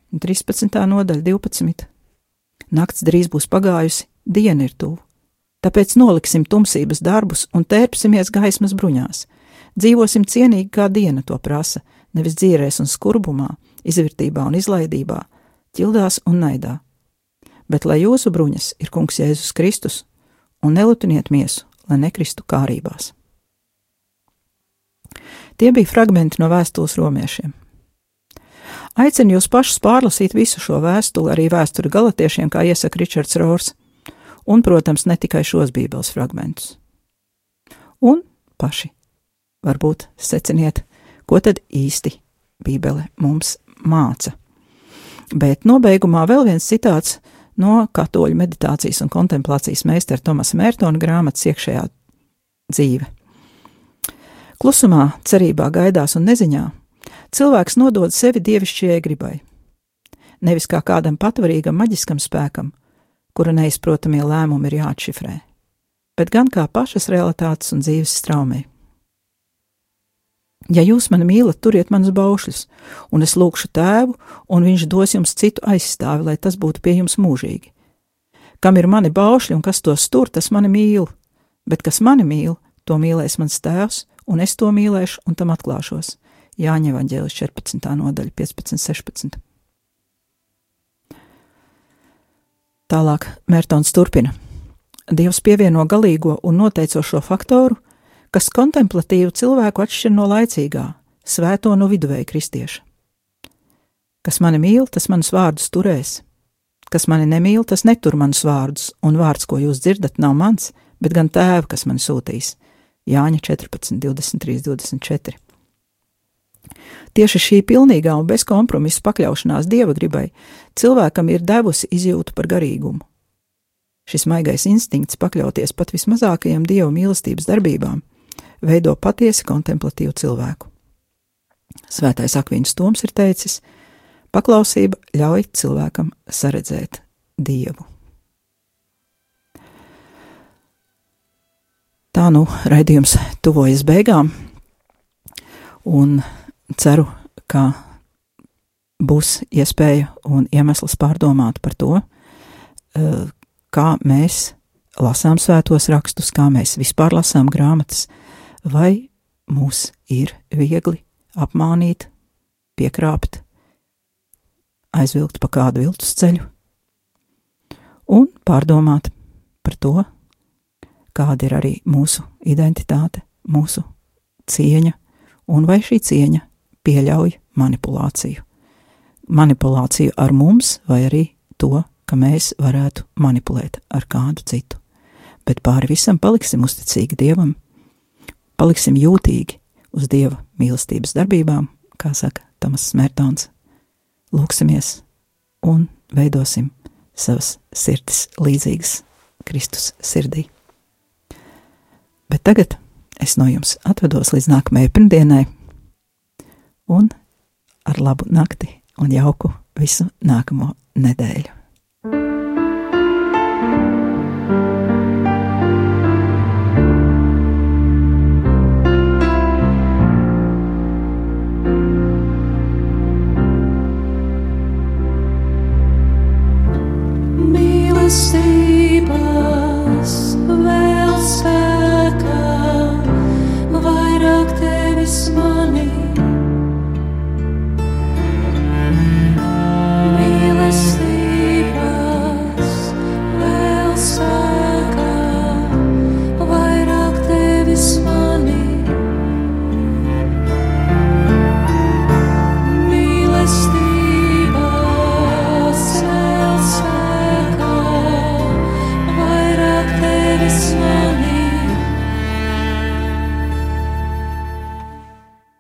13. 0.10 0.74
nodaļa, 0.90 1.22
12. 1.22 1.86
Nakts 2.74 3.06
drīz 3.06 3.30
būs 3.30 3.46
pagājusi, 3.50 4.08
diena 4.26 4.66
ir 4.66 4.74
tuvu. 4.74 4.98
Tāpēc 5.60 5.98
noliksim 6.00 6.46
tumsības 6.48 7.02
darbus 7.04 7.46
un 7.54 7.66
tērpsimies 7.68 8.32
gaismas 8.32 8.74
bruņās. 8.74 9.26
Dzīvosim 9.80 10.24
cienīgi, 10.26 10.70
kā 10.72 10.88
diena 10.90 11.22
to 11.26 11.38
prasa, 11.38 11.82
nevis 12.16 12.38
dzīrēs 12.40 12.80
un 12.82 12.90
skurbumā, 12.90 13.50
izvērtībā 13.84 14.46
un 14.48 14.56
izlaidībā, 14.58 15.20
ķildās 15.76 16.22
un 16.30 16.42
naidā. 16.44 16.80
Bet 17.70 17.86
lai 17.86 18.02
jūsu 18.02 18.32
bruņas 18.34 18.74
ir 18.82 18.90
Kungs 18.90 19.20
Jēzus 19.22 19.54
Kristus, 19.54 20.04
un 20.66 20.74
nelutiniet 20.74 21.30
miesu, 21.30 21.66
lai 21.90 22.00
nekristu 22.02 22.44
kārībās. 22.48 23.14
Tie 25.60 25.72
bija 25.76 25.90
fragmenti 25.90 26.40
no 26.40 26.50
vēstules 26.50 26.96
romiešiem. 26.98 27.54
Aicinu 29.00 29.36
jūs 29.36 29.48
pašus 29.52 29.80
pārlasīt 29.84 30.34
visu 30.36 30.62
šo 30.64 30.80
vēstuli, 30.84 31.34
arī 31.34 31.48
vēsturi 31.52 31.92
galotiešiem, 31.92 32.50
kā 32.52 32.64
iesaka 32.68 33.00
Ričards 33.00 33.38
Rors, 33.40 33.74
un, 34.48 34.64
protams, 34.66 35.06
ne 35.06 35.18
tikai 35.20 35.44
šos 35.46 35.74
bībeles 35.76 36.12
fragmentus. 36.16 36.78
Un 38.02 38.24
paši 38.58 38.90
varbūt 39.66 40.08
seciniet, 40.18 40.84
ko 41.28 41.40
tad 41.44 41.62
īsti 41.70 42.16
Bībele 42.64 43.10
mums 43.22 43.58
māca. 43.86 44.39
Bet 45.36 45.66
nobeigumā 45.70 46.26
vēl 46.30 46.48
viens 46.48 46.66
citāts 46.66 47.20
no 47.60 47.84
katoļu 47.94 48.38
meditācijas 48.40 49.04
un 49.06 49.12
kontemplācijas 49.14 49.86
meistara 49.86 50.24
Tomasa 50.24 50.58
Mērtona 50.58 51.02
grāmatas 51.02 51.46
iekšējā 51.52 51.86
dzīve. 52.74 53.08
Klusumā, 54.60 55.14
cerībā, 55.24 55.70
gaidās 55.72 56.18
un 56.20 56.26
neziņā 56.28 56.66
cilvēks 57.36 57.78
nodod 57.80 58.14
sevi 58.14 58.42
dievišķajai 58.44 59.04
gribai. 59.06 59.36
Nevis 60.42 60.68
kā 60.72 60.82
kādam 60.86 61.18
patvarīgam 61.20 61.78
maģiskam 61.80 62.20
spēkam, 62.22 62.72
kura 63.36 63.54
neizprotamie 63.56 64.24
lēmumi 64.24 64.70
ir 64.70 64.80
jāatšifrē, 64.80 65.36
bet 66.18 66.32
gan 66.34 66.50
kā 66.52 66.66
pašas 66.68 67.10
realitātes 67.12 67.74
un 67.76 67.84
dzīves 67.84 68.16
straumei. 68.22 68.66
Ja 70.68 70.84
jūs 70.84 71.08
mani 71.10 71.26
mīlat, 71.26 71.62
turiet 71.64 71.90
manus 71.90 72.12
baušļus, 72.14 72.66
un 73.16 73.24
es 73.24 73.38
lūgšu 73.40 73.72
tēvu, 73.74 74.18
un 74.52 74.68
viņš 74.68 74.86
dos 74.92 75.16
jums 75.16 75.34
citu 75.40 75.64
aizstāvi, 75.64 76.28
lai 76.28 76.36
tas 76.38 76.60
būtu 76.60 76.84
pie 76.84 76.98
jums 77.00 77.16
mūžīgi. 77.18 77.72
Kam 78.60 78.78
ir 78.78 78.90
mani 78.92 79.10
baušļi 79.10 79.56
un 79.56 79.64
kas 79.64 79.80
tos 79.82 80.10
tur, 80.12 80.30
tas 80.30 80.52
mani 80.52 80.68
mīl, 80.70 81.08
bet 81.66 81.82
kas 81.82 82.02
mani 82.04 82.28
mīl, 82.28 82.58
to 82.84 83.00
mīlēs 83.00 83.40
mans 83.40 83.56
tēvs, 83.64 84.04
un 84.28 84.44
es 84.44 84.58
to 84.60 84.70
mīlēšu 84.76 85.24
un 85.26 85.40
tam 85.40 85.56
atklāšos. 85.56 86.18
Jāņem 86.60 86.92
evaņģēlis 86.92 87.38
14. 87.40 87.88
nodaļa 87.96 88.36
15, 88.36 88.84
16. 88.84 89.40
Tālāk 92.90 93.30
Mērtons 93.48 93.94
turpina. 93.96 94.34
Dievs 95.10 95.40
pievieno 95.46 95.86
galīgo 95.90 96.36
un 96.44 96.60
noteicošo 96.60 97.22
faktoru, 97.24 97.78
kas 98.34 98.50
kontemplatīvu 98.54 99.34
cilvēku 99.34 99.84
atšķir 99.84 100.14
no 100.14 100.28
laicīgā, 100.30 100.86
svēto 101.26 101.74
no 101.80 101.90
viduvēja 101.90 102.28
kristieša. 102.30 102.84
Kas 104.26 104.42
mani 104.44 104.60
mīl, 104.62 104.86
tas 104.92 105.08
manus 105.10 105.32
vārdus 105.34 105.70
turēs. 105.74 106.20
Kas 106.90 107.06
mani 107.08 107.28
nemīl, 107.30 107.64
tas 107.66 107.86
netur 107.86 108.18
manus 108.20 108.42
vārdus, 108.46 108.90
un 109.06 109.18
vārds, 109.18 109.46
ko 109.48 109.60
jūs 109.62 109.80
dzirdat, 109.84 110.18
nav 110.20 110.34
mans, 110.38 110.72
bet 111.00 111.14
gan 111.16 111.30
tēva, 111.30 111.68
kas 111.70 111.86
man 111.90 112.02
sūtīs. 112.02 112.56
Jāņa 113.10 113.40
14, 113.46 114.02
23, 114.02 114.60
24. 114.66 115.38
Tieši 117.18 117.42
šī 117.42 117.60
pilnīgā 117.66 118.14
un 118.20 118.28
bezkompromisa 118.30 119.02
pakļaušanās 119.06 119.70
dieva 119.72 119.96
gribai 119.98 120.28
cilvēkam 120.78 121.32
ir 121.32 121.46
devusi 121.46 121.88
izjūtu 121.96 122.36
par 122.38 122.50
garīgumu. 122.52 123.02
Šis 124.10 124.26
maigais 124.30 124.66
instinkts 124.70 125.18
pakļauties 125.22 125.74
pat 125.78 125.94
vismazākajām 125.94 126.66
dieva 126.70 126.90
mīlestības 126.94 127.48
darbībām 127.50 128.02
veido 128.66 128.96
patiesi 128.96 129.46
kontemplatīvu 129.48 130.14
cilvēku. 130.20 130.68
Svētais 131.90 132.36
Akvīns 132.40 132.76
Toms 132.76 133.04
ir 133.06 133.14
teicis: 133.16 133.60
Paklausība 134.32 134.98
ļauj 135.18 135.48
cilvēkam 135.54 136.12
saredzēt 136.30 137.02
dievu. 137.38 137.86
Tā 142.14 142.30
nu 142.34 142.44
raidījums 142.66 143.16
tuvojas 143.46 143.84
beigām, 143.86 144.32
un 145.86 146.18
ceru, 146.78 147.06
ka 147.48 147.70
būs 149.00 149.40
iespēja 149.50 150.10
un 150.28 150.48
iemesls 150.52 150.98
pārdomāt 151.00 151.62
par 151.62 151.76
to, 151.78 152.02
eh, 152.96 153.30
kā 153.72 153.98
mēs 154.04 154.54
lasām 155.00 155.38
svētos 155.38 155.90
rakstus, 155.90 156.32
kā 156.32 156.50
mēs 156.52 156.78
vispār 156.78 157.14
lasām 157.14 157.48
grāmatas, 157.48 158.08
vai 158.66 159.10
mūs 159.50 159.90
ir 160.10 160.34
viegli 160.54 161.02
apmānīt, 161.40 162.10
piekrāpt, 162.80 163.42
aizvilkt 164.94 165.40
pa 165.40 165.50
kādu 165.52 165.86
viltus 165.86 166.16
ceļu 166.18 166.48
un 168.10 168.28
pārdomāt 168.46 169.12
par 169.64 169.76
to, 169.78 169.94
kāda 171.14 171.48
ir 171.48 171.56
arī 171.60 171.74
mūsu 171.90 172.24
identitāte, 172.48 173.22
mūsu 173.50 173.84
cieņa, 174.50 174.94
un 175.54 175.68
vai 175.70 175.80
šī 175.86 176.00
cieņa 176.10 176.42
pieļauj 176.86 177.36
manipulāciju. 177.60 178.44
Manipulāciju 179.30 180.16
ar 180.18 180.34
mums, 180.34 180.80
vai 180.90 181.04
arī 181.06 181.24
to, 181.62 181.84
ka 182.10 182.18
mēs 182.18 182.56
varētu 182.58 183.06
manipulēt 183.22 183.78
ar 183.94 184.08
kādu 184.10 184.46
citu. 184.50 184.80
Bet 185.46 185.62
pāri 185.66 185.92
visam 185.92 186.18
paliksim 186.22 186.64
uzticīgi 186.66 187.18
Dievam, 187.18 187.54
paliksim 188.60 188.98
jūtīgi 189.00 189.60
uz 189.96 190.10
Dieva 190.12 190.38
mīlestības 190.60 191.16
darbībām, 191.16 191.70
kā 192.00 192.12
saka 192.18 192.44
Tomas 192.60 192.90
Smērtons. 192.92 193.48
Lūksimies 194.36 195.00
un 195.66 195.88
veidosim 196.14 196.70
savas 197.18 197.56
sirds 197.74 198.28
līdzīgas 198.40 199.00
Kristus 199.48 199.94
sirdī. 200.04 200.46
Bet 202.30 202.44
tagad 202.46 202.78
es 203.20 203.38
no 203.40 203.48
jums 203.50 203.78
atvados 203.88 204.36
līdz 204.36 204.52
nākamajai 204.52 204.92
pirmdienai, 204.94 205.46
un 206.90 207.10
ar 207.90 208.02
labu 208.02 208.30
nakti 208.30 208.70
un 209.02 209.16
jauku 209.16 209.54
visu 209.80 210.10
nākamo 210.22 210.76
nedēļu. 211.00 211.59